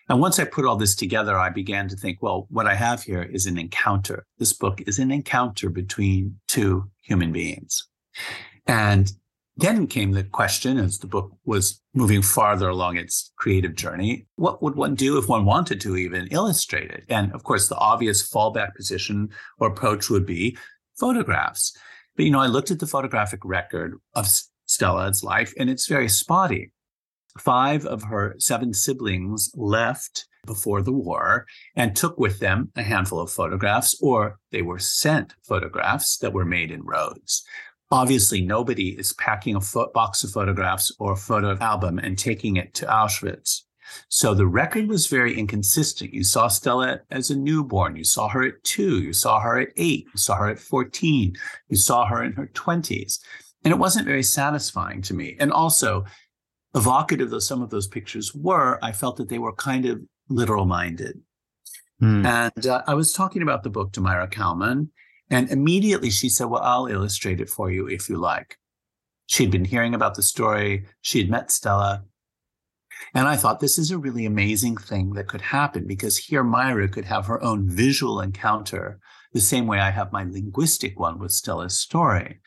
and 0.09 0.20
once 0.20 0.40
I 0.40 0.44
put 0.44 0.64
all 0.64 0.75
this 0.75 0.96
together, 0.96 1.38
I 1.38 1.51
began 1.51 1.87
to 1.87 1.94
think, 1.94 2.20
well, 2.20 2.49
what 2.51 2.66
I 2.66 2.75
have 2.75 3.01
here 3.01 3.23
is 3.23 3.46
an 3.46 3.57
encounter. 3.57 4.27
This 4.38 4.53
book 4.53 4.83
is 4.88 4.99
an 4.99 5.12
encounter 5.12 5.70
between 5.70 6.40
two 6.49 6.90
human 7.01 7.31
beings. 7.31 7.87
And 8.66 9.12
then 9.57 9.87
came 9.87 10.11
the 10.11 10.25
question 10.25 10.79
as 10.79 10.99
the 10.99 11.07
book 11.07 11.31
was 11.44 11.81
moving 11.94 12.23
farther 12.23 12.68
along 12.68 12.96
its 12.96 13.31
creative 13.37 13.75
journey 13.75 14.27
what 14.37 14.62
would 14.62 14.75
one 14.75 14.94
do 14.94 15.18
if 15.18 15.29
one 15.29 15.44
wanted 15.44 15.81
to 15.83 15.96
even 15.96 16.27
illustrate 16.33 16.90
it? 16.90 17.05
And 17.09 17.33
of 17.33 17.44
course, 17.44 17.68
the 17.68 17.77
obvious 17.77 18.29
fallback 18.29 18.75
position 18.75 19.29
or 19.59 19.68
approach 19.68 20.11
would 20.11 20.27
be 20.27 20.57
photographs. 20.99 21.77
But, 22.20 22.26
you 22.26 22.33
know, 22.33 22.40
I 22.40 22.48
looked 22.48 22.70
at 22.70 22.80
the 22.80 22.87
photographic 22.87 23.40
record 23.44 23.98
of 24.14 24.28
Stella's 24.66 25.24
life, 25.24 25.54
and 25.59 25.70
it's 25.70 25.87
very 25.87 26.06
spotty. 26.06 26.70
Five 27.38 27.87
of 27.87 28.02
her 28.02 28.35
seven 28.38 28.74
siblings 28.74 29.50
left 29.54 30.26
before 30.46 30.83
the 30.83 30.92
war 30.92 31.46
and 31.74 31.96
took 31.96 32.18
with 32.18 32.38
them 32.38 32.72
a 32.76 32.83
handful 32.83 33.20
of 33.20 33.33
photographs, 33.33 33.98
or 34.02 34.38
they 34.52 34.61
were 34.61 34.78
sent 34.78 35.35
photographs 35.48 36.18
that 36.18 36.35
were 36.35 36.44
made 36.44 36.70
in 36.70 36.83
Rhodes. 36.83 37.42
Obviously, 37.90 38.42
nobody 38.42 38.90
is 38.98 39.14
packing 39.14 39.56
a 39.56 39.61
fo- 39.62 39.90
box 39.94 40.22
of 40.22 40.30
photographs 40.30 40.94
or 40.98 41.12
a 41.12 41.16
photo 41.16 41.56
album 41.56 41.98
and 41.98 42.18
taking 42.18 42.56
it 42.56 42.74
to 42.74 42.85
Auschwitz. 42.85 43.62
So 44.09 44.35
the 44.35 44.46
record 44.46 44.88
was 44.88 45.07
very 45.07 45.38
inconsistent. 45.38 46.14
You 46.14 46.24
saw 46.24 46.48
Stella 46.48 47.00
as 47.11 47.31
a 47.31 47.37
newborn. 47.37 47.96
You 47.96 48.05
saw 48.05 48.29
her 48.29 48.42
at 48.42 48.62
two. 48.64 49.03
You 49.03 49.12
saw 49.12 49.40
her 49.40 49.59
at 49.59 49.68
eight. 49.76 50.07
You 50.12 50.18
saw 50.18 50.37
her 50.37 50.48
at 50.48 50.59
14. 50.59 51.35
You 51.68 51.76
saw 51.76 52.07
her 52.07 52.22
in 52.22 52.33
her 52.33 52.46
20s. 52.48 53.20
And 53.64 53.72
it 53.72 53.79
wasn't 53.79 54.07
very 54.07 54.22
satisfying 54.22 55.03
to 55.03 55.14
me. 55.14 55.37
And 55.38 55.53
also, 55.53 56.05
evocative 56.74 57.31
though 57.31 57.38
some 57.38 57.62
of 57.62 57.70
those 57.70 57.88
pictures 57.88 58.35
were, 58.35 58.79
I 58.83 58.92
felt 58.92 59.16
that 59.16 59.29
they 59.29 59.38
were 59.38 59.53
kind 59.55 59.87
of 59.87 60.00
literal 60.29 60.66
minded. 60.66 61.20
Mm. 62.03 62.24
And 62.24 62.66
uh, 62.66 62.83
I 62.87 62.94
was 62.94 63.12
talking 63.12 63.42
about 63.42 63.62
the 63.62 63.70
book 63.70 63.92
to 63.92 64.00
Maira 64.00 64.31
Kalman, 64.31 64.90
and 65.29 65.50
immediately 65.50 66.11
she 66.11 66.29
said, 66.29 66.46
Well, 66.46 66.62
I'll 66.62 66.87
illustrate 66.87 67.40
it 67.40 67.50
for 67.50 67.70
you 67.70 67.87
if 67.87 68.09
you 68.09 68.16
like. 68.16 68.57
She'd 69.26 69.50
been 69.50 69.64
hearing 69.64 69.94
about 69.94 70.14
the 70.14 70.22
story, 70.22 70.87
she 71.03 71.18
had 71.18 71.31
met 71.31 71.50
Stella. 71.50 72.05
And 73.14 73.26
I 73.26 73.36
thought 73.36 73.60
this 73.60 73.78
is 73.78 73.90
a 73.90 73.98
really 73.98 74.26
amazing 74.26 74.76
thing 74.76 75.12
that 75.14 75.28
could 75.28 75.40
happen 75.40 75.86
because 75.86 76.16
here 76.16 76.44
Maira 76.44 76.90
could 76.90 77.06
have 77.06 77.26
her 77.26 77.42
own 77.42 77.68
visual 77.68 78.20
encounter 78.20 79.00
the 79.32 79.40
same 79.40 79.66
way 79.66 79.78
I 79.78 79.90
have 79.90 80.12
my 80.12 80.24
linguistic 80.24 80.98
one 80.98 81.18
with 81.18 81.32
Stella's 81.32 81.78
story. 81.78 82.40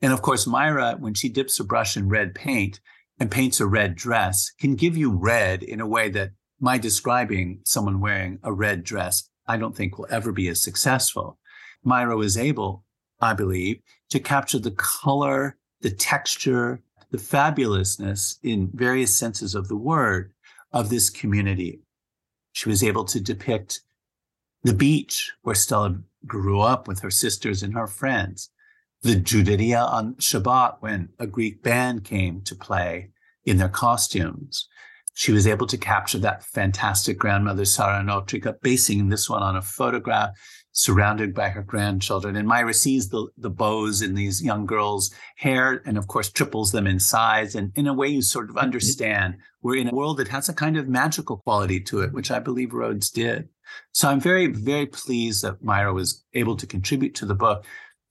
And 0.00 0.12
of 0.12 0.22
course, 0.22 0.46
Maira, 0.46 0.98
when 0.98 1.14
she 1.14 1.28
dips 1.28 1.58
a 1.58 1.64
brush 1.64 1.96
in 1.96 2.08
red 2.08 2.34
paint 2.34 2.80
and 3.18 3.30
paints 3.30 3.60
a 3.60 3.66
red 3.66 3.96
dress, 3.96 4.50
can 4.60 4.76
give 4.76 4.96
you 4.96 5.10
red 5.10 5.62
in 5.62 5.80
a 5.80 5.86
way 5.86 6.08
that 6.10 6.30
my 6.60 6.78
describing 6.78 7.60
someone 7.64 8.00
wearing 8.00 8.38
a 8.42 8.52
red 8.52 8.84
dress, 8.84 9.28
I 9.46 9.56
don't 9.56 9.76
think 9.76 9.98
will 9.98 10.06
ever 10.10 10.32
be 10.32 10.48
as 10.48 10.62
successful. 10.62 11.38
Maira 11.84 12.16
was 12.16 12.36
able, 12.36 12.84
I 13.20 13.34
believe, 13.34 13.80
to 14.10 14.20
capture 14.20 14.58
the 14.58 14.72
color, 14.72 15.56
the 15.80 15.90
texture, 15.90 16.82
the 17.10 17.18
fabulousness 17.18 18.38
in 18.42 18.70
various 18.74 19.14
senses 19.14 19.54
of 19.54 19.68
the 19.68 19.76
word 19.76 20.32
of 20.72 20.90
this 20.90 21.10
community. 21.10 21.80
She 22.52 22.68
was 22.68 22.82
able 22.82 23.04
to 23.06 23.20
depict 23.20 23.80
the 24.62 24.74
beach 24.74 25.32
where 25.42 25.54
Stella 25.54 26.00
grew 26.26 26.60
up 26.60 26.88
with 26.88 27.00
her 27.00 27.10
sisters 27.10 27.62
and 27.62 27.74
her 27.74 27.86
friends, 27.86 28.50
the 29.02 29.14
Juderia 29.14 29.88
on 29.90 30.14
Shabbat 30.16 30.76
when 30.80 31.10
a 31.18 31.26
Greek 31.26 31.62
band 31.62 32.04
came 32.04 32.42
to 32.42 32.54
play 32.54 33.10
in 33.44 33.58
their 33.58 33.68
costumes. 33.68 34.68
She 35.14 35.32
was 35.32 35.46
able 35.46 35.66
to 35.68 35.78
capture 35.78 36.18
that 36.18 36.44
fantastic 36.44 37.18
grandmother, 37.18 37.64
Sarah 37.64 38.04
Notrika, 38.04 38.54
basing 38.62 39.08
this 39.08 39.28
one 39.28 39.42
on 39.42 39.56
a 39.56 39.62
photograph 39.62 40.30
surrounded 40.78 41.34
by 41.34 41.48
her 41.48 41.62
grandchildren. 41.62 42.36
And 42.36 42.48
Maira 42.48 42.72
sees 42.72 43.08
the, 43.08 43.26
the 43.36 43.50
bows 43.50 44.00
in 44.00 44.14
these 44.14 44.40
young 44.40 44.64
girls' 44.64 45.10
hair 45.34 45.82
and, 45.84 45.98
of 45.98 46.06
course, 46.06 46.30
triples 46.30 46.70
them 46.70 46.86
in 46.86 47.00
size. 47.00 47.56
And 47.56 47.72
in 47.74 47.88
a 47.88 47.92
way, 47.92 48.06
you 48.06 48.22
sort 48.22 48.44
of 48.44 48.50
mm-hmm. 48.50 48.64
understand 48.64 49.38
we're 49.60 49.74
in 49.74 49.88
a 49.88 49.94
world 49.94 50.18
that 50.18 50.28
has 50.28 50.48
a 50.48 50.54
kind 50.54 50.76
of 50.76 50.86
magical 50.86 51.38
quality 51.38 51.80
to 51.80 52.02
it, 52.02 52.12
which 52.12 52.30
I 52.30 52.38
believe 52.38 52.72
Rhodes 52.72 53.10
did. 53.10 53.48
So 53.90 54.08
I'm 54.08 54.20
very, 54.20 54.46
very 54.46 54.86
pleased 54.86 55.42
that 55.42 55.64
Maira 55.64 55.92
was 55.92 56.24
able 56.34 56.54
to 56.54 56.66
contribute 56.66 57.16
to 57.16 57.26
the 57.26 57.34
book. 57.34 57.64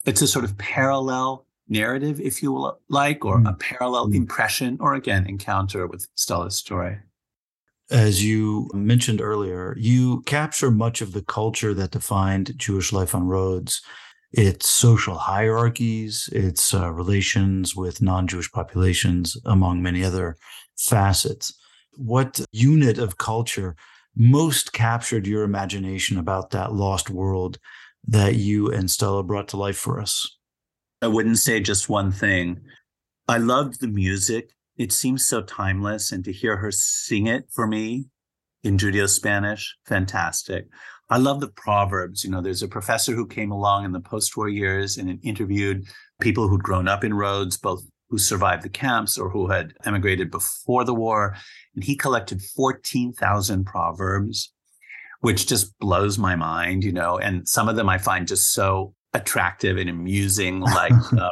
It's 0.05 0.21
a 0.21 0.27
sort 0.27 0.43
of 0.43 0.57
parallel 0.57 1.45
narrative, 1.69 2.19
if 2.19 2.43
you 2.43 2.73
like, 2.89 3.23
or 3.23 3.37
mm. 3.37 3.49
a 3.49 3.53
parallel 3.53 4.09
mm. 4.09 4.15
impression, 4.15 4.77
or 4.81 4.93
again, 4.93 5.25
encounter 5.25 5.87
with 5.87 6.05
Stella's 6.15 6.57
story 6.57 6.97
as 7.89 8.23
you 8.23 8.69
mentioned 8.73 9.21
earlier, 9.21 9.75
you 9.77 10.21
capture 10.23 10.71
much 10.71 11.01
of 11.01 11.13
the 11.13 11.21
culture 11.21 11.73
that 11.73 11.91
defined 11.91 12.53
Jewish 12.57 12.91
life 12.91 13.15
on 13.15 13.27
Rhodes. 13.27 13.81
Its 14.33 14.69
social 14.69 15.17
hierarchies, 15.17 16.29
its 16.33 16.73
uh, 16.73 16.91
relations 16.91 17.75
with 17.77 18.01
non 18.01 18.27
Jewish 18.27 18.51
populations, 18.51 19.37
among 19.45 19.81
many 19.81 20.03
other 20.03 20.35
facets. 20.77 21.53
What 21.95 22.41
unit 22.51 22.97
of 22.97 23.17
culture 23.17 23.75
most 24.17 24.73
captured 24.73 25.25
your 25.25 25.43
imagination 25.43 26.17
about 26.17 26.49
that 26.49 26.73
lost 26.73 27.09
world 27.09 27.57
that 28.05 28.35
you 28.35 28.69
and 28.71 28.91
Stella 28.91 29.23
brought 29.23 29.47
to 29.49 29.57
life 29.57 29.77
for 29.77 30.01
us? 30.01 30.37
I 31.01 31.07
wouldn't 31.07 31.37
say 31.37 31.61
just 31.61 31.87
one 31.87 32.11
thing. 32.11 32.59
I 33.29 33.37
loved 33.37 33.79
the 33.79 33.87
music 33.87 34.51
it 34.77 34.91
seems 34.91 35.25
so 35.25 35.41
timeless. 35.41 36.11
And 36.11 36.23
to 36.25 36.31
hear 36.31 36.57
her 36.57 36.71
sing 36.71 37.27
it 37.27 37.45
for 37.51 37.67
me 37.67 38.05
in 38.63 38.77
Judeo 38.77 39.09
Spanish, 39.09 39.75
fantastic. 39.85 40.67
I 41.09 41.17
love 41.17 41.39
the 41.39 41.47
proverbs. 41.47 42.23
You 42.23 42.31
know, 42.31 42.41
there's 42.41 42.63
a 42.63 42.67
professor 42.67 43.13
who 43.13 43.27
came 43.27 43.51
along 43.51 43.85
in 43.85 43.91
the 43.91 43.99
post 43.99 44.35
war 44.35 44.49
years 44.49 44.97
and 44.97 45.19
interviewed 45.23 45.85
people 46.19 46.47
who'd 46.47 46.63
grown 46.63 46.87
up 46.87 47.03
in 47.03 47.13
Rhodes, 47.13 47.57
both 47.57 47.83
who 48.09 48.17
survived 48.17 48.63
the 48.63 48.69
camps 48.69 49.17
or 49.17 49.29
who 49.29 49.47
had 49.47 49.73
emigrated 49.85 50.31
before 50.31 50.83
the 50.83 50.93
war. 50.93 51.35
And 51.75 51.83
he 51.83 51.95
collected 51.95 52.41
14,000 52.41 53.65
proverbs, 53.65 54.53
which 55.21 55.47
just 55.47 55.77
blows 55.79 56.17
my 56.17 56.35
mind, 56.35 56.83
you 56.83 56.91
know. 56.91 57.17
And 57.17 57.47
some 57.47 57.69
of 57.69 57.75
them 57.75 57.89
I 57.89 57.97
find 57.97 58.27
just 58.27 58.53
so 58.53 58.93
attractive 59.13 59.77
and 59.77 59.89
amusing, 59.89 60.59
like, 60.59 60.91
um, 61.13 61.31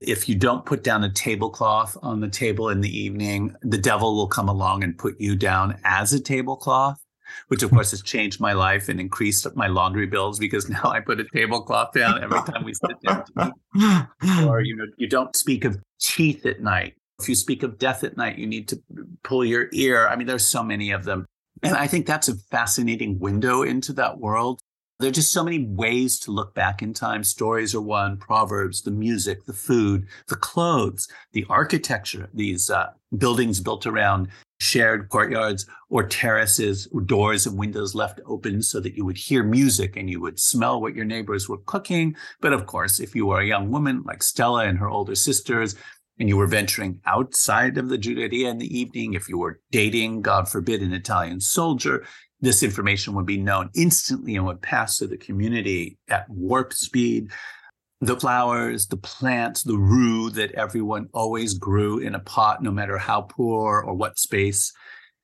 if 0.00 0.28
you 0.28 0.34
don't 0.34 0.64
put 0.66 0.84
down 0.84 1.04
a 1.04 1.10
tablecloth 1.10 1.96
on 2.02 2.20
the 2.20 2.28
table 2.28 2.68
in 2.68 2.80
the 2.80 2.98
evening, 2.98 3.54
the 3.62 3.78
devil 3.78 4.14
will 4.14 4.26
come 4.26 4.48
along 4.48 4.84
and 4.84 4.96
put 4.98 5.18
you 5.20 5.36
down 5.36 5.78
as 5.84 6.12
a 6.12 6.20
tablecloth, 6.20 7.00
which 7.48 7.62
of 7.62 7.70
hmm. 7.70 7.76
course 7.76 7.92
has 7.92 8.02
changed 8.02 8.40
my 8.40 8.52
life 8.52 8.88
and 8.88 9.00
increased 9.00 9.46
my 9.56 9.66
laundry 9.66 10.06
bills 10.06 10.38
because 10.38 10.68
now 10.70 10.84
I 10.84 11.00
put 11.00 11.20
a 11.20 11.24
tablecloth 11.24 11.92
down 11.92 12.22
every 12.22 12.40
time 12.40 12.64
we 12.64 12.74
sit 12.74 13.00
down 13.06 13.24
to 13.24 13.52
eat. 13.76 14.46
Or, 14.46 14.60
you 14.60 14.76
know, 14.76 14.86
you 14.96 15.08
don't 15.08 15.34
speak 15.34 15.64
of 15.64 15.78
teeth 16.00 16.44
at 16.44 16.60
night. 16.60 16.94
If 17.18 17.28
you 17.30 17.34
speak 17.34 17.62
of 17.62 17.78
death 17.78 18.04
at 18.04 18.18
night, 18.18 18.38
you 18.38 18.46
need 18.46 18.68
to 18.68 18.82
pull 19.24 19.44
your 19.44 19.68
ear. 19.72 20.06
I 20.08 20.16
mean, 20.16 20.26
there's 20.26 20.46
so 20.46 20.62
many 20.62 20.90
of 20.90 21.04
them. 21.04 21.24
And 21.62 21.74
I 21.74 21.86
think 21.86 22.04
that's 22.06 22.28
a 22.28 22.36
fascinating 22.50 23.18
window 23.18 23.62
into 23.62 23.94
that 23.94 24.18
world. 24.18 24.60
There 24.98 25.10
are 25.10 25.12
just 25.12 25.32
so 25.32 25.44
many 25.44 25.62
ways 25.62 26.18
to 26.20 26.30
look 26.30 26.54
back 26.54 26.80
in 26.80 26.94
time. 26.94 27.22
Stories 27.22 27.74
are 27.74 27.82
one, 27.82 28.16
proverbs, 28.16 28.80
the 28.80 28.90
music, 28.90 29.44
the 29.44 29.52
food, 29.52 30.06
the 30.28 30.36
clothes, 30.36 31.06
the 31.32 31.44
architecture, 31.50 32.30
these 32.32 32.70
uh, 32.70 32.86
buildings 33.18 33.60
built 33.60 33.86
around 33.86 34.28
shared 34.58 35.10
courtyards 35.10 35.66
or 35.90 36.02
terraces, 36.02 36.88
or 36.92 37.02
doors 37.02 37.46
and 37.46 37.58
windows 37.58 37.94
left 37.94 38.20
open 38.24 38.62
so 38.62 38.80
that 38.80 38.96
you 38.96 39.04
would 39.04 39.18
hear 39.18 39.42
music 39.42 39.96
and 39.96 40.08
you 40.08 40.18
would 40.18 40.40
smell 40.40 40.80
what 40.80 40.94
your 40.94 41.04
neighbors 41.04 41.46
were 41.46 41.58
cooking. 41.66 42.16
But 42.40 42.54
of 42.54 42.64
course, 42.64 42.98
if 42.98 43.14
you 43.14 43.26
were 43.26 43.40
a 43.40 43.46
young 43.46 43.70
woman 43.70 44.02
like 44.06 44.22
Stella 44.22 44.64
and 44.64 44.78
her 44.78 44.88
older 44.88 45.14
sisters, 45.14 45.74
and 46.18 46.28
you 46.28 46.36
were 46.38 46.46
venturing 46.46 46.98
outside 47.04 47.76
of 47.76 47.90
the 47.90 47.98
Juderia 47.98 48.48
in 48.48 48.56
the 48.56 48.78
evening, 48.78 49.12
if 49.12 49.28
you 49.28 49.36
were 49.36 49.60
dating, 49.70 50.22
God 50.22 50.48
forbid, 50.48 50.80
an 50.80 50.94
Italian 50.94 51.40
soldier, 51.40 52.06
this 52.40 52.62
information 52.62 53.14
would 53.14 53.26
be 53.26 53.38
known 53.38 53.70
instantly 53.74 54.36
and 54.36 54.46
would 54.46 54.60
pass 54.62 54.98
to 54.98 55.06
the 55.06 55.16
community 55.16 55.98
at 56.08 56.28
warp 56.28 56.72
speed. 56.72 57.30
The 58.00 58.18
flowers, 58.18 58.86
the 58.86 58.98
plants, 58.98 59.62
the 59.62 59.78
rue 59.78 60.28
that 60.30 60.52
everyone 60.52 61.08
always 61.14 61.54
grew 61.54 61.98
in 61.98 62.14
a 62.14 62.20
pot, 62.20 62.62
no 62.62 62.70
matter 62.70 62.98
how 62.98 63.22
poor 63.22 63.80
or 63.80 63.94
what 63.94 64.18
space 64.18 64.72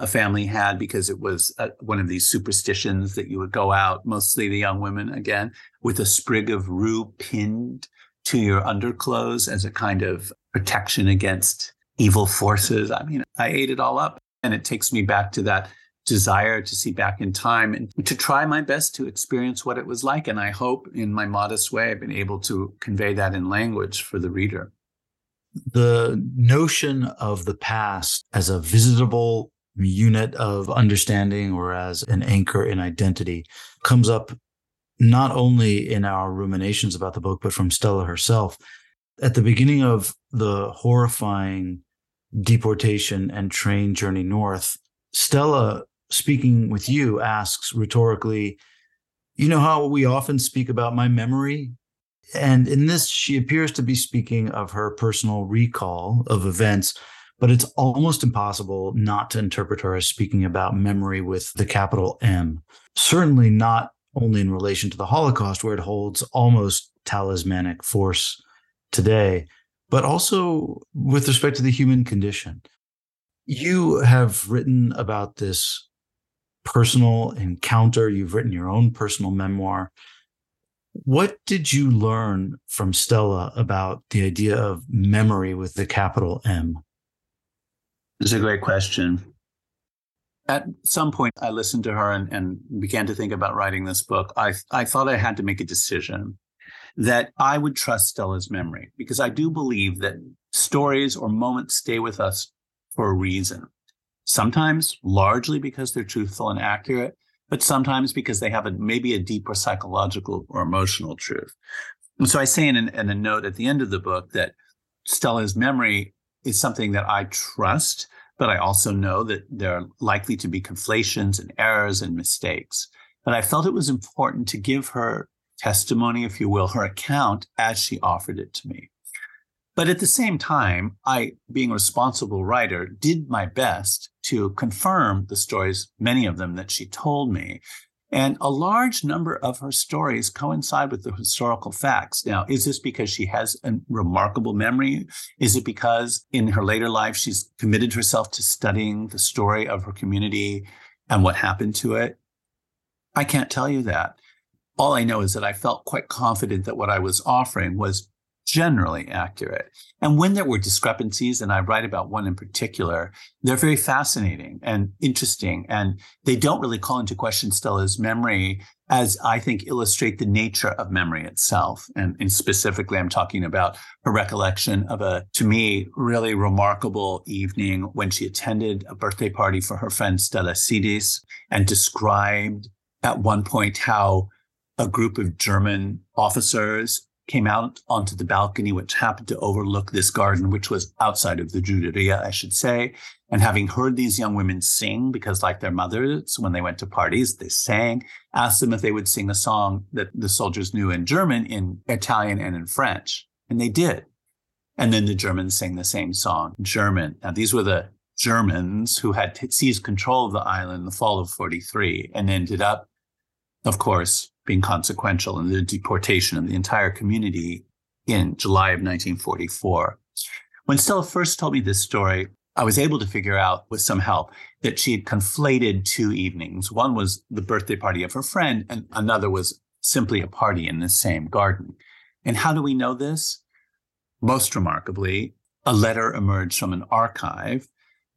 a 0.00 0.06
family 0.06 0.46
had, 0.46 0.78
because 0.78 1.10
it 1.10 1.20
was 1.20 1.54
a, 1.58 1.68
one 1.80 2.00
of 2.00 2.08
these 2.08 2.26
superstitions 2.26 3.14
that 3.14 3.28
you 3.28 3.38
would 3.38 3.52
go 3.52 3.72
out, 3.72 4.06
mostly 4.06 4.48
the 4.48 4.58
young 4.58 4.80
women 4.80 5.10
again, 5.10 5.52
with 5.82 6.00
a 6.00 6.06
sprig 6.06 6.48
of 6.48 6.68
rue 6.68 7.12
pinned 7.18 7.88
to 8.24 8.38
your 8.38 8.66
underclothes 8.66 9.48
as 9.48 9.64
a 9.64 9.70
kind 9.70 10.02
of 10.02 10.32
protection 10.52 11.08
against 11.08 11.74
evil 11.98 12.26
forces. 12.26 12.90
I 12.90 13.02
mean, 13.04 13.22
I 13.38 13.48
ate 13.48 13.70
it 13.70 13.80
all 13.80 13.98
up. 13.98 14.18
And 14.42 14.52
it 14.54 14.64
takes 14.64 14.92
me 14.92 15.02
back 15.02 15.30
to 15.32 15.42
that 15.42 15.68
desire 16.06 16.60
to 16.60 16.74
see 16.74 16.92
back 16.92 17.20
in 17.20 17.32
time 17.32 17.74
and 17.74 18.06
to 18.06 18.16
try 18.16 18.44
my 18.44 18.60
best 18.60 18.94
to 18.96 19.06
experience 19.06 19.64
what 19.64 19.78
it 19.78 19.86
was 19.86 20.02
like. 20.02 20.28
And 20.28 20.40
I 20.40 20.50
hope 20.50 20.88
in 20.94 21.12
my 21.12 21.26
modest 21.26 21.72
way, 21.72 21.90
I've 21.90 22.00
been 22.00 22.12
able 22.12 22.38
to 22.40 22.74
convey 22.80 23.14
that 23.14 23.34
in 23.34 23.48
language 23.48 24.02
for 24.02 24.18
the 24.18 24.30
reader. 24.30 24.72
The 25.72 26.20
notion 26.34 27.04
of 27.04 27.44
the 27.44 27.54
past 27.54 28.24
as 28.32 28.48
a 28.48 28.58
visitable 28.60 29.50
unit 29.76 30.34
of 30.34 30.68
understanding 30.70 31.52
or 31.52 31.72
as 31.72 32.02
an 32.04 32.22
anchor 32.22 32.64
in 32.64 32.78
identity 32.78 33.44
comes 33.82 34.08
up 34.08 34.32
not 34.98 35.32
only 35.32 35.92
in 35.92 36.04
our 36.04 36.32
ruminations 36.32 36.94
about 36.94 37.14
the 37.14 37.20
book, 37.20 37.40
but 37.42 37.52
from 37.52 37.70
Stella 37.70 38.04
herself. 38.04 38.56
At 39.20 39.34
the 39.34 39.42
beginning 39.42 39.82
of 39.82 40.14
the 40.30 40.70
horrifying 40.70 41.80
deportation 42.40 43.30
and 43.30 43.50
train 43.50 43.94
journey 43.94 44.22
north, 44.22 44.76
Stella 45.12 45.84
speaking 46.12 46.70
with 46.70 46.88
you 46.88 47.20
asks 47.20 47.72
rhetorically, 47.72 48.58
you 49.34 49.48
know 49.48 49.60
how 49.60 49.86
we 49.86 50.04
often 50.04 50.38
speak 50.38 50.68
about 50.68 50.94
my 50.94 51.08
memory? 51.08 51.72
And 52.34 52.68
in 52.68 52.86
this, 52.86 53.08
she 53.08 53.36
appears 53.36 53.72
to 53.72 53.82
be 53.82 53.94
speaking 53.94 54.50
of 54.50 54.70
her 54.72 54.90
personal 54.92 55.44
recall 55.44 56.24
of 56.28 56.46
events, 56.46 56.94
but 57.38 57.50
it's 57.50 57.64
almost 57.76 58.22
impossible 58.22 58.92
not 58.94 59.30
to 59.30 59.38
interpret 59.38 59.80
her 59.80 59.96
as 59.96 60.06
speaking 60.06 60.44
about 60.44 60.76
memory 60.76 61.20
with 61.20 61.52
the 61.54 61.66
capital 61.66 62.18
M. 62.22 62.62
Certainly 62.94 63.50
not 63.50 63.90
only 64.14 64.40
in 64.40 64.50
relation 64.50 64.90
to 64.90 64.96
the 64.96 65.06
Holocaust, 65.06 65.64
where 65.64 65.74
it 65.74 65.80
holds 65.80 66.22
almost 66.32 66.90
talismanic 67.04 67.82
force 67.82 68.40
today, 68.92 69.46
but 69.88 70.04
also 70.04 70.80
with 70.94 71.26
respect 71.26 71.56
to 71.56 71.62
the 71.62 71.70
human 71.70 72.04
condition. 72.04 72.62
You 73.46 73.96
have 74.00 74.48
written 74.48 74.92
about 74.92 75.36
this 75.36 75.88
personal 76.64 77.32
encounter, 77.32 78.08
you've 78.08 78.34
written 78.34 78.52
your 78.52 78.68
own 78.68 78.90
personal 78.90 79.30
memoir. 79.30 79.90
What 80.92 81.38
did 81.46 81.72
you 81.72 81.90
learn 81.90 82.56
from 82.66 82.92
Stella 82.92 83.52
about 83.56 84.02
the 84.10 84.24
idea 84.24 84.56
of 84.56 84.84
memory 84.88 85.54
with 85.54 85.74
the 85.74 85.86
capital 85.86 86.42
M? 86.44 86.78
It's 88.20 88.32
a 88.32 88.38
great 88.38 88.60
question. 88.60 89.24
At 90.48 90.66
some 90.84 91.12
point, 91.12 91.32
I 91.40 91.50
listened 91.50 91.84
to 91.84 91.92
her 91.92 92.12
and, 92.12 92.32
and 92.32 92.60
began 92.78 93.06
to 93.06 93.14
think 93.14 93.32
about 93.32 93.54
writing 93.54 93.84
this 93.84 94.02
book. 94.02 94.32
I, 94.36 94.54
I 94.70 94.84
thought 94.84 95.08
I 95.08 95.16
had 95.16 95.36
to 95.38 95.42
make 95.42 95.60
a 95.60 95.64
decision 95.64 96.38
that 96.96 97.32
I 97.38 97.58
would 97.58 97.74
trust 97.74 98.08
Stella's 98.08 98.50
memory 98.50 98.90
because 98.98 99.18
I 99.18 99.28
do 99.28 99.50
believe 99.50 100.00
that 100.00 100.16
stories 100.52 101.16
or 101.16 101.28
moments 101.28 101.76
stay 101.76 101.98
with 101.98 102.20
us 102.20 102.52
for 102.94 103.08
a 103.08 103.14
reason. 103.14 103.66
Sometimes 104.24 104.98
largely 105.02 105.58
because 105.58 105.92
they're 105.92 106.04
truthful 106.04 106.50
and 106.50 106.60
accurate, 106.60 107.16
but 107.48 107.62
sometimes 107.62 108.12
because 108.12 108.40
they 108.40 108.50
have 108.50 108.66
a, 108.66 108.70
maybe 108.70 109.14
a 109.14 109.18
deeper 109.18 109.54
psychological 109.54 110.46
or 110.48 110.62
emotional 110.62 111.16
truth. 111.16 111.52
And 112.18 112.28
so 112.28 112.38
I 112.38 112.44
say 112.44 112.68
in, 112.68 112.76
in 112.76 113.10
a 113.10 113.14
note 113.14 113.44
at 113.44 113.56
the 113.56 113.66
end 113.66 113.82
of 113.82 113.90
the 113.90 113.98
book 113.98 114.32
that 114.32 114.54
Stella's 115.04 115.56
memory 115.56 116.14
is 116.44 116.60
something 116.60 116.92
that 116.92 117.08
I 117.08 117.24
trust, 117.24 118.06
but 118.38 118.48
I 118.48 118.56
also 118.56 118.92
know 118.92 119.22
that 119.24 119.44
there 119.50 119.74
are 119.74 119.86
likely 120.00 120.36
to 120.36 120.48
be 120.48 120.60
conflations 120.60 121.38
and 121.38 121.52
errors 121.58 122.00
and 122.02 122.16
mistakes. 122.16 122.88
But 123.24 123.34
I 123.34 123.42
felt 123.42 123.66
it 123.66 123.72
was 123.72 123.88
important 123.88 124.48
to 124.48 124.56
give 124.56 124.88
her 124.88 125.28
testimony, 125.58 126.24
if 126.24 126.40
you 126.40 126.48
will, 126.48 126.68
her 126.68 126.84
account 126.84 127.46
as 127.58 127.78
she 127.78 128.00
offered 128.00 128.38
it 128.38 128.52
to 128.54 128.68
me. 128.68 128.90
But 129.74 129.88
at 129.88 130.00
the 130.00 130.06
same 130.06 130.38
time, 130.38 130.96
I, 131.04 131.32
being 131.50 131.70
a 131.70 131.74
responsible 131.74 132.44
writer, 132.44 132.86
did 132.86 133.28
my 133.28 133.46
best 133.46 134.10
to 134.22 134.50
confirm 134.50 135.26
the 135.28 135.36
stories, 135.36 135.88
many 135.98 136.26
of 136.26 136.36
them 136.36 136.56
that 136.56 136.70
she 136.70 136.86
told 136.86 137.32
me. 137.32 137.60
And 138.10 138.36
a 138.42 138.50
large 138.50 139.04
number 139.04 139.36
of 139.36 139.60
her 139.60 139.72
stories 139.72 140.28
coincide 140.28 140.90
with 140.90 141.02
the 141.02 141.12
historical 141.12 141.72
facts. 141.72 142.26
Now, 142.26 142.44
is 142.46 142.66
this 142.66 142.78
because 142.78 143.08
she 143.08 143.24
has 143.26 143.56
a 143.64 143.72
remarkable 143.88 144.52
memory? 144.52 145.06
Is 145.38 145.56
it 145.56 145.64
because 145.64 146.26
in 146.30 146.48
her 146.48 146.62
later 146.62 146.90
life, 146.90 147.16
she's 147.16 147.50
committed 147.58 147.94
herself 147.94 148.30
to 148.32 148.42
studying 148.42 149.08
the 149.08 149.18
story 149.18 149.66
of 149.66 149.84
her 149.84 149.92
community 149.92 150.68
and 151.08 151.24
what 151.24 151.36
happened 151.36 151.74
to 151.76 151.94
it? 151.94 152.18
I 153.14 153.24
can't 153.24 153.50
tell 153.50 153.68
you 153.68 153.82
that. 153.84 154.16
All 154.76 154.92
I 154.92 155.04
know 155.04 155.20
is 155.20 155.32
that 155.32 155.44
I 155.44 155.54
felt 155.54 155.86
quite 155.86 156.08
confident 156.08 156.66
that 156.66 156.76
what 156.76 156.90
I 156.90 156.98
was 156.98 157.22
offering 157.24 157.78
was 157.78 158.08
generally 158.46 159.08
accurate. 159.08 159.70
And 160.00 160.18
when 160.18 160.34
there 160.34 160.44
were 160.44 160.58
discrepancies, 160.58 161.40
and 161.40 161.52
I 161.52 161.60
write 161.60 161.84
about 161.84 162.10
one 162.10 162.26
in 162.26 162.34
particular, 162.34 163.12
they're 163.42 163.56
very 163.56 163.76
fascinating 163.76 164.60
and 164.62 164.92
interesting. 165.00 165.64
And 165.68 166.00
they 166.24 166.36
don't 166.36 166.60
really 166.60 166.78
call 166.78 166.98
into 166.98 167.14
question 167.14 167.50
Stella's 167.50 167.98
memory 167.98 168.62
as 168.90 169.16
I 169.24 169.38
think 169.38 169.66
illustrate 169.66 170.18
the 170.18 170.26
nature 170.26 170.72
of 170.72 170.90
memory 170.90 171.24
itself. 171.24 171.86
And, 171.96 172.16
and 172.20 172.30
specifically, 172.30 172.98
I'm 172.98 173.08
talking 173.08 173.44
about 173.44 173.78
her 174.04 174.12
recollection 174.12 174.84
of 174.88 175.00
a, 175.00 175.24
to 175.34 175.46
me, 175.46 175.88
really 175.96 176.34
remarkable 176.34 177.22
evening 177.26 177.82
when 177.94 178.10
she 178.10 178.26
attended 178.26 178.84
a 178.88 178.94
birthday 178.94 179.30
party 179.30 179.60
for 179.60 179.76
her 179.78 179.88
friend 179.88 180.20
Stella 180.20 180.52
Sidis 180.52 181.20
and 181.50 181.66
described 181.66 182.68
at 183.02 183.20
one 183.20 183.44
point 183.44 183.78
how 183.78 184.28
a 184.78 184.88
group 184.88 185.16
of 185.18 185.38
German 185.38 186.00
officers 186.16 187.06
came 187.28 187.46
out 187.46 187.80
onto 187.88 188.16
the 188.16 188.24
balcony, 188.24 188.72
which 188.72 188.94
happened 188.94 189.28
to 189.28 189.38
overlook 189.38 189.92
this 189.92 190.10
garden, 190.10 190.50
which 190.50 190.70
was 190.70 190.92
outside 191.00 191.40
of 191.40 191.52
the 191.52 191.60
Juderia, 191.60 192.22
I 192.24 192.30
should 192.30 192.52
say. 192.52 192.94
And 193.30 193.40
having 193.40 193.68
heard 193.68 193.96
these 193.96 194.18
young 194.18 194.34
women 194.34 194.60
sing, 194.60 195.12
because 195.12 195.42
like 195.42 195.60
their 195.60 195.70
mothers, 195.70 196.38
when 196.38 196.52
they 196.52 196.60
went 196.60 196.78
to 196.78 196.86
parties, 196.86 197.36
they 197.36 197.48
sang, 197.48 198.04
asked 198.34 198.60
them 198.60 198.72
if 198.72 198.80
they 198.80 198.92
would 198.92 199.08
sing 199.08 199.30
a 199.30 199.34
song 199.34 199.86
that 199.92 200.08
the 200.14 200.28
soldiers 200.28 200.74
knew 200.74 200.90
in 200.90 201.06
German, 201.06 201.46
in 201.46 201.80
Italian, 201.86 202.40
and 202.40 202.56
in 202.56 202.66
French. 202.66 203.28
And 203.48 203.60
they 203.60 203.68
did. 203.68 204.06
And 204.76 204.92
then 204.92 205.04
the 205.04 205.14
Germans 205.14 205.56
sang 205.56 205.76
the 205.76 205.84
same 205.84 206.12
song, 206.12 206.56
German. 206.60 207.16
Now, 207.22 207.30
these 207.30 207.54
were 207.54 207.62
the 207.62 207.90
Germans 208.18 208.98
who 208.98 209.12
had 209.12 209.38
seized 209.52 209.84
control 209.84 210.26
of 210.26 210.32
the 210.32 210.40
island 210.40 210.80
in 210.80 210.84
the 210.84 210.90
fall 210.90 211.18
of 211.20 211.30
43 211.30 212.10
and 212.14 212.28
ended 212.28 212.60
up, 212.60 212.88
of 213.64 213.78
course, 213.78 214.31
being 214.46 214.60
consequential 214.60 215.38
in 215.38 215.50
the 215.50 215.62
deportation 215.62 216.38
of 216.38 216.46
the 216.46 216.54
entire 216.54 216.90
community 216.90 217.64
in 218.06 218.36
July 218.36 218.70
of 218.70 218.80
1944. 218.80 219.98
When 220.64 220.78
Stella 220.78 221.04
first 221.04 221.38
told 221.38 221.52
me 221.52 221.60
this 221.60 221.80
story, 221.80 222.28
I 222.54 222.64
was 222.64 222.78
able 222.78 222.98
to 222.98 223.06
figure 223.06 223.38
out 223.38 223.64
with 223.70 223.80
some 223.80 224.00
help 224.00 224.30
that 224.62 224.78
she 224.78 224.92
had 224.92 225.04
conflated 225.04 225.84
two 225.84 226.12
evenings. 226.12 226.70
One 226.70 226.94
was 226.94 227.24
the 227.30 227.42
birthday 227.42 227.76
party 227.76 228.02
of 228.02 228.12
her 228.12 228.22
friend, 228.22 228.66
and 228.68 228.86
another 228.92 229.30
was 229.30 229.60
simply 229.80 230.20
a 230.20 230.26
party 230.26 230.68
in 230.68 230.80
the 230.80 230.88
same 230.88 231.26
garden. 231.26 231.74
And 232.24 232.36
how 232.36 232.52
do 232.52 232.62
we 232.62 232.74
know 232.74 232.94
this? 232.94 233.42
Most 234.20 234.54
remarkably, 234.54 235.34
a 235.64 235.72
letter 235.72 236.12
emerged 236.12 236.58
from 236.58 236.72
an 236.72 236.84
archive 236.90 237.68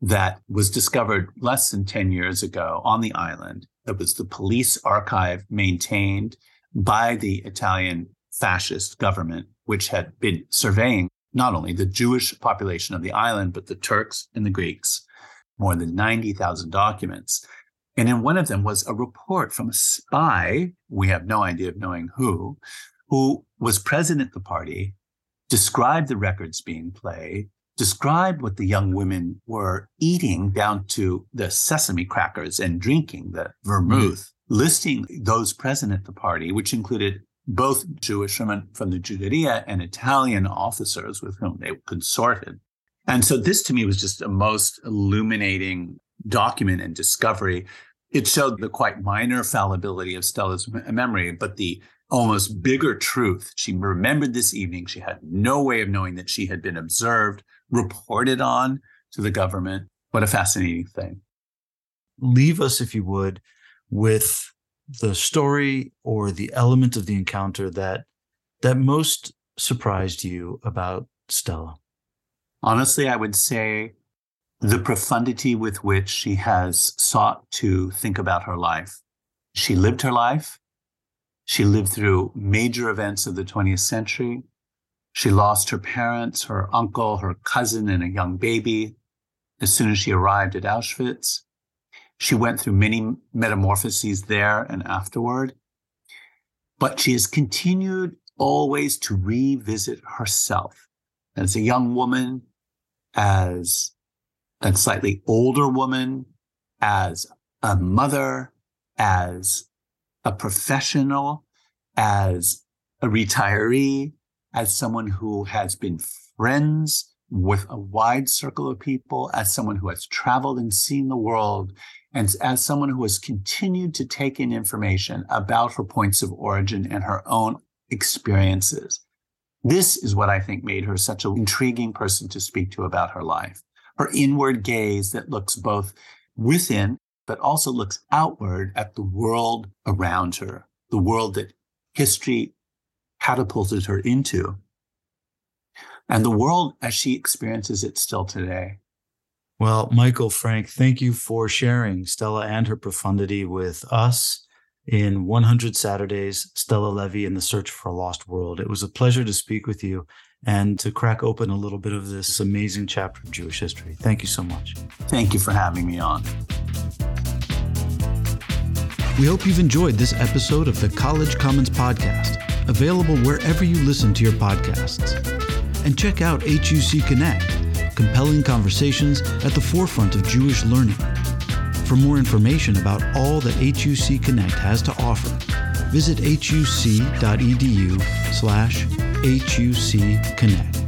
that 0.01 0.41
was 0.49 0.69
discovered 0.69 1.31
less 1.39 1.69
than 1.69 1.85
10 1.85 2.11
years 2.11 2.43
ago 2.43 2.81
on 2.83 3.01
the 3.01 3.13
island 3.13 3.67
that 3.86 3.98
was 3.98 4.13
the 4.13 4.26
police 4.26 4.78
archive 4.84 5.45
maintained 5.50 6.38
by 6.74 7.15
the 7.15 7.38
Italian 7.45 8.08
fascist 8.32 8.98
government, 8.98 9.48
which 9.65 9.88
had 9.88 10.19
been 10.19 10.45
surveying 10.50 11.10
not 11.34 11.54
only 11.54 11.74
the 11.74 11.86
Jewish 11.86 12.38
population 12.39 12.95
of 12.95 13.02
the 13.02 13.12
island, 13.12 13.54
but 13.54 13.67
the 13.67 13.76
Turks 13.76 14.28
and 14.36 14.45
the 14.45 14.50
Greeks, 14.50 15.06
more 15.58 15.76
than 15.76 15.95
90,000 15.95 16.69
documents. 16.69 17.45
And 17.98 18.10
in 18.10 18.24
one 18.24 18.38
of 18.38 18.48
them 18.48 18.63
was 18.63 18.86
a 18.88 18.93
report 18.93 19.54
from 19.54 19.69
a 19.69 19.74
spy, 19.74 20.71
we 20.89 21.08
have 21.10 21.26
no 21.26 21.43
idea 21.43 21.69
of 21.69 21.78
knowing 21.78 22.10
who, 22.15 22.58
who 23.10 23.45
was 23.60 23.80
present 23.80 24.21
at 24.21 24.34
the 24.34 24.39
party, 24.39 24.95
described 25.50 26.08
the 26.08 26.17
records 26.17 26.62
being 26.62 26.91
played, 26.91 27.50
described 27.77 28.41
what 28.41 28.57
the 28.57 28.65
young 28.65 28.93
women 28.93 29.41
were 29.45 29.89
eating 29.99 30.51
down 30.51 30.85
to 30.85 31.25
the 31.33 31.51
sesame 31.51 32.05
crackers 32.05 32.59
and 32.59 32.79
drinking 32.79 33.31
the 33.31 33.51
vermouth, 33.63 34.19
mm-hmm. 34.19 34.55
listing 34.55 35.05
those 35.21 35.53
present 35.53 35.91
at 35.91 36.05
the 36.05 36.13
party, 36.13 36.51
which 36.51 36.73
included 36.73 37.21
both 37.47 37.99
Jewish 37.99 38.39
women 38.39 38.69
from 38.73 38.89
the 38.89 38.99
Juderia 38.99 39.63
and 39.67 39.81
Italian 39.81 40.47
officers 40.47 41.21
with 41.21 41.38
whom 41.39 41.57
they 41.59 41.71
consorted. 41.85 42.59
And 43.07 43.23
so 43.23 43.38
this 43.38 43.61
to 43.63 43.73
me 43.73 43.85
was 43.85 44.01
just 44.01 44.21
a 44.21 44.27
most 44.27 44.79
illuminating 44.83 45.99
document 46.27 46.81
and 46.81 46.95
discovery. 46.95 47.65
It 48.09 48.27
showed 48.27 48.59
the 48.59 48.69
quite 48.69 49.03
minor 49.03 49.43
fallibility 49.43 50.15
of 50.15 50.25
Stella's 50.25 50.67
memory, 50.67 51.31
but 51.33 51.57
the 51.57 51.83
almost 52.09 52.61
bigger 52.63 52.95
truth. 52.95 53.51
She 53.55 53.75
remembered 53.75 54.33
this 54.33 54.53
evening. 54.53 54.85
She 54.85 55.01
had 55.01 55.19
no 55.21 55.61
way 55.61 55.81
of 55.81 55.89
knowing 55.89 56.15
that 56.15 56.29
she 56.29 56.47
had 56.47 56.61
been 56.61 56.77
observed 56.77 57.43
reported 57.69 58.41
on 58.41 58.82
to 59.12 59.21
the 59.21 59.32
government. 59.32 59.89
What 60.12 60.23
a 60.23 60.28
fascinating 60.28 60.88
thing. 60.88 61.21
Leave 62.19 62.62
us, 62.62 62.80
if 62.80 62.95
you 62.95 63.04
would, 63.04 63.41
with 63.89 64.51
the 65.01 65.15
story 65.15 65.91
or 66.04 66.32
the 66.32 66.51
element 66.54 66.95
of 66.95 67.06
the 67.06 67.15
encounter 67.15 67.69
that 67.71 68.06
that 68.62 68.78
most 68.78 69.34
surprised 69.58 70.23
you 70.23 70.60
about 70.63 71.08
Stella. 71.28 71.75
Honestly, 72.62 73.08
I 73.08 73.15
would 73.15 73.36
say 73.36 73.93
the 74.60 74.80
profundity 74.80 75.56
with 75.56 75.84
which 75.84 76.10
she 76.10 76.36
has 76.36 76.93
sought 76.97 77.49
to 77.51 77.91
think 77.91 78.17
about 78.17 78.43
her 78.43 78.58
life. 78.58 79.01
She 79.54 79.75
lived 79.75 80.01
her 80.01 80.12
life. 80.12 80.60
She 81.45 81.63
lived 81.63 81.89
through 81.89 82.32
major 82.34 82.89
events 82.89 83.28
of 83.28 83.36
the 83.36 83.43
20th 83.43 83.80
century. 83.80 84.43
She 85.15 85.30
lost 85.30 85.69
her 85.69 85.78
parents, 85.78 86.43
her 86.43 86.67
uncle, 86.75 87.19
her 87.19 87.36
cousin, 87.36 87.88
and 87.88 88.04
a 88.04 88.10
young 88.10 88.36
baby 88.36 88.97
as 89.62 89.73
soon 89.73 89.89
as 89.89 89.97
she 89.97 90.12
arrived 90.12 90.58
at 90.58 90.63
Auschwitz. 90.63 91.43
She 92.17 92.36
went 92.36 92.60
through 92.60 92.73
many 92.73 93.15
metamorphoses 93.34 94.23
there 94.23 94.63
and 94.63 94.86
afterward. 94.86 95.54
But 96.80 96.99
she 96.99 97.13
has 97.13 97.28
continued 97.28 98.17
always 98.38 98.97
to 98.99 99.15
revisit 99.15 100.01
herself 100.17 100.89
as 101.38 101.56
a 101.56 101.62
young 101.62 101.95
woman, 101.95 102.41
as 103.13 103.91
a 104.60 104.75
slightly 104.75 105.21
older 105.25 105.69
woman, 105.69 106.25
as 106.82 107.25
a 107.63 107.78
mother, 107.78 108.51
as 108.97 109.69
a 110.25 110.34
professional, 110.34 111.45
as 111.95 112.65
a 113.01 113.08
retiree, 113.08 114.12
as 114.56 114.76
someone 114.76 115.08
who 115.08 115.44
has 115.44 115.76
been 115.76 116.00
friends 116.38 117.13
with 117.30 117.65
a 117.70 117.78
wide 117.78 118.30
circle 118.30 118.70
of 118.70 118.80
people, 118.80 119.30
as 119.34 119.54
someone 119.54 119.76
who 119.76 119.89
has 119.89 120.08
traveled 120.08 120.58
and 120.58 120.74
seen 120.74 121.10
the 121.10 121.18
world, 121.18 121.74
and 122.13 122.34
as 122.41 122.63
someone 122.63 122.89
who 122.89 123.04
has 123.04 123.20
continued 123.20 123.94
to 123.94 124.06
take 124.06 124.39
in 124.39 124.54
information 124.54 125.26
about 125.30 125.74
her 125.74 125.84
points 125.84 126.24
of 126.24 126.32
origin 126.32 126.88
and 126.89 127.04
her 127.04 127.22
own 127.28 127.58
experiences. 127.89 129.06
This 129.63 129.98
is 129.98 130.15
what 130.15 130.30
I 130.30 130.39
think 130.39 130.63
made 130.63 130.86
her 130.86 130.96
such 130.96 131.26
an 131.26 131.38
intriguing 131.38 131.91
person 131.91 132.30
to 132.30 132.39
speak 132.39 132.72
to 132.72 132.84
about 132.84 133.12
her 133.12 133.24
life. 133.24 133.62
Her 133.98 134.10
inward 134.13 134.63
gaze 134.63 135.12
that 135.12 135.30
looks 135.30 135.56
both 135.56 135.94
within, 136.38 136.98
but 137.28 137.39
also 137.39 137.72
looks 137.72 138.00
outward 138.12 138.72
at 138.76 138.96
the 138.96 139.02
world 139.02 139.68
around 139.86 140.36
her, 140.36 140.68
the 140.91 140.98
world 140.98 141.34
that 141.34 141.54
history 141.94 142.55
catapulted 143.25 143.85
her 143.85 143.97
into, 143.99 144.55
and 146.07 146.23
the 146.23 146.29
world 146.29 146.73
as 146.83 146.93
she 146.93 147.15
experiences 147.15 147.83
it 147.83 147.97
still 147.97 148.23
today. 148.23 148.77
Well, 149.59 149.89
Michael 149.91 150.29
Frank, 150.29 150.69
thank 150.69 151.01
you 151.01 151.11
for 151.11 151.49
sharing 151.49 152.05
Stella 152.05 152.45
and 152.45 152.67
her 152.67 152.75
profundity 152.75 153.43
with 153.43 153.83
us 153.91 154.45
in 154.85 155.25
100 155.25 155.75
Saturdays, 155.75 156.51
Stella 156.53 156.89
Levi 156.89 157.25
in 157.25 157.33
the 157.33 157.41
Search 157.41 157.71
for 157.71 157.89
a 157.89 157.93
Lost 157.93 158.27
World. 158.27 158.59
It 158.59 158.69
was 158.69 158.83
a 158.83 158.88
pleasure 158.88 159.23
to 159.23 159.33
speak 159.33 159.65
with 159.65 159.83
you 159.83 160.05
and 160.45 160.77
to 160.77 160.91
crack 160.91 161.23
open 161.23 161.49
a 161.49 161.57
little 161.57 161.79
bit 161.79 161.93
of 161.93 162.09
this 162.09 162.39
amazing 162.39 162.85
chapter 162.85 163.21
of 163.23 163.31
Jewish 163.31 163.59
history. 163.59 163.95
Thank 163.95 164.21
you 164.21 164.27
so 164.27 164.43
much. 164.43 164.75
Thank 165.07 165.33
you 165.33 165.39
for 165.39 165.51
having 165.51 165.88
me 165.88 165.97
on. 165.97 166.21
We 169.17 169.25
hope 169.25 169.47
you've 169.47 169.59
enjoyed 169.59 169.95
this 169.95 170.13
episode 170.13 170.67
of 170.67 170.79
the 170.79 170.89
College 170.89 171.38
Commons 171.39 171.71
Podcast, 171.71 172.55
available 172.67 173.17
wherever 173.17 173.63
you 173.63 173.75
listen 173.84 174.13
to 174.15 174.23
your 174.23 174.34
podcasts. 174.34 175.15
And 175.86 175.97
check 175.97 176.21
out 176.21 176.43
HUC 176.43 177.06
Connect 177.08 177.65
compelling 177.95 178.43
conversations 178.43 179.21
at 179.43 179.54
the 179.54 179.62
forefront 179.62 180.15
of 180.15 180.28
Jewish 180.28 180.63
learning. 180.65 180.97
For 181.86 181.95
more 181.95 182.17
information 182.17 182.78
about 182.78 183.04
all 183.15 183.39
that 183.41 183.54
HUC 183.56 184.21
Connect 184.21 184.54
has 184.54 184.82
to 184.84 184.91
offer, 185.01 185.30
visit 185.91 186.19
huc.edu 186.19 188.01
slash 188.34 188.86
hucconnect. 189.23 190.85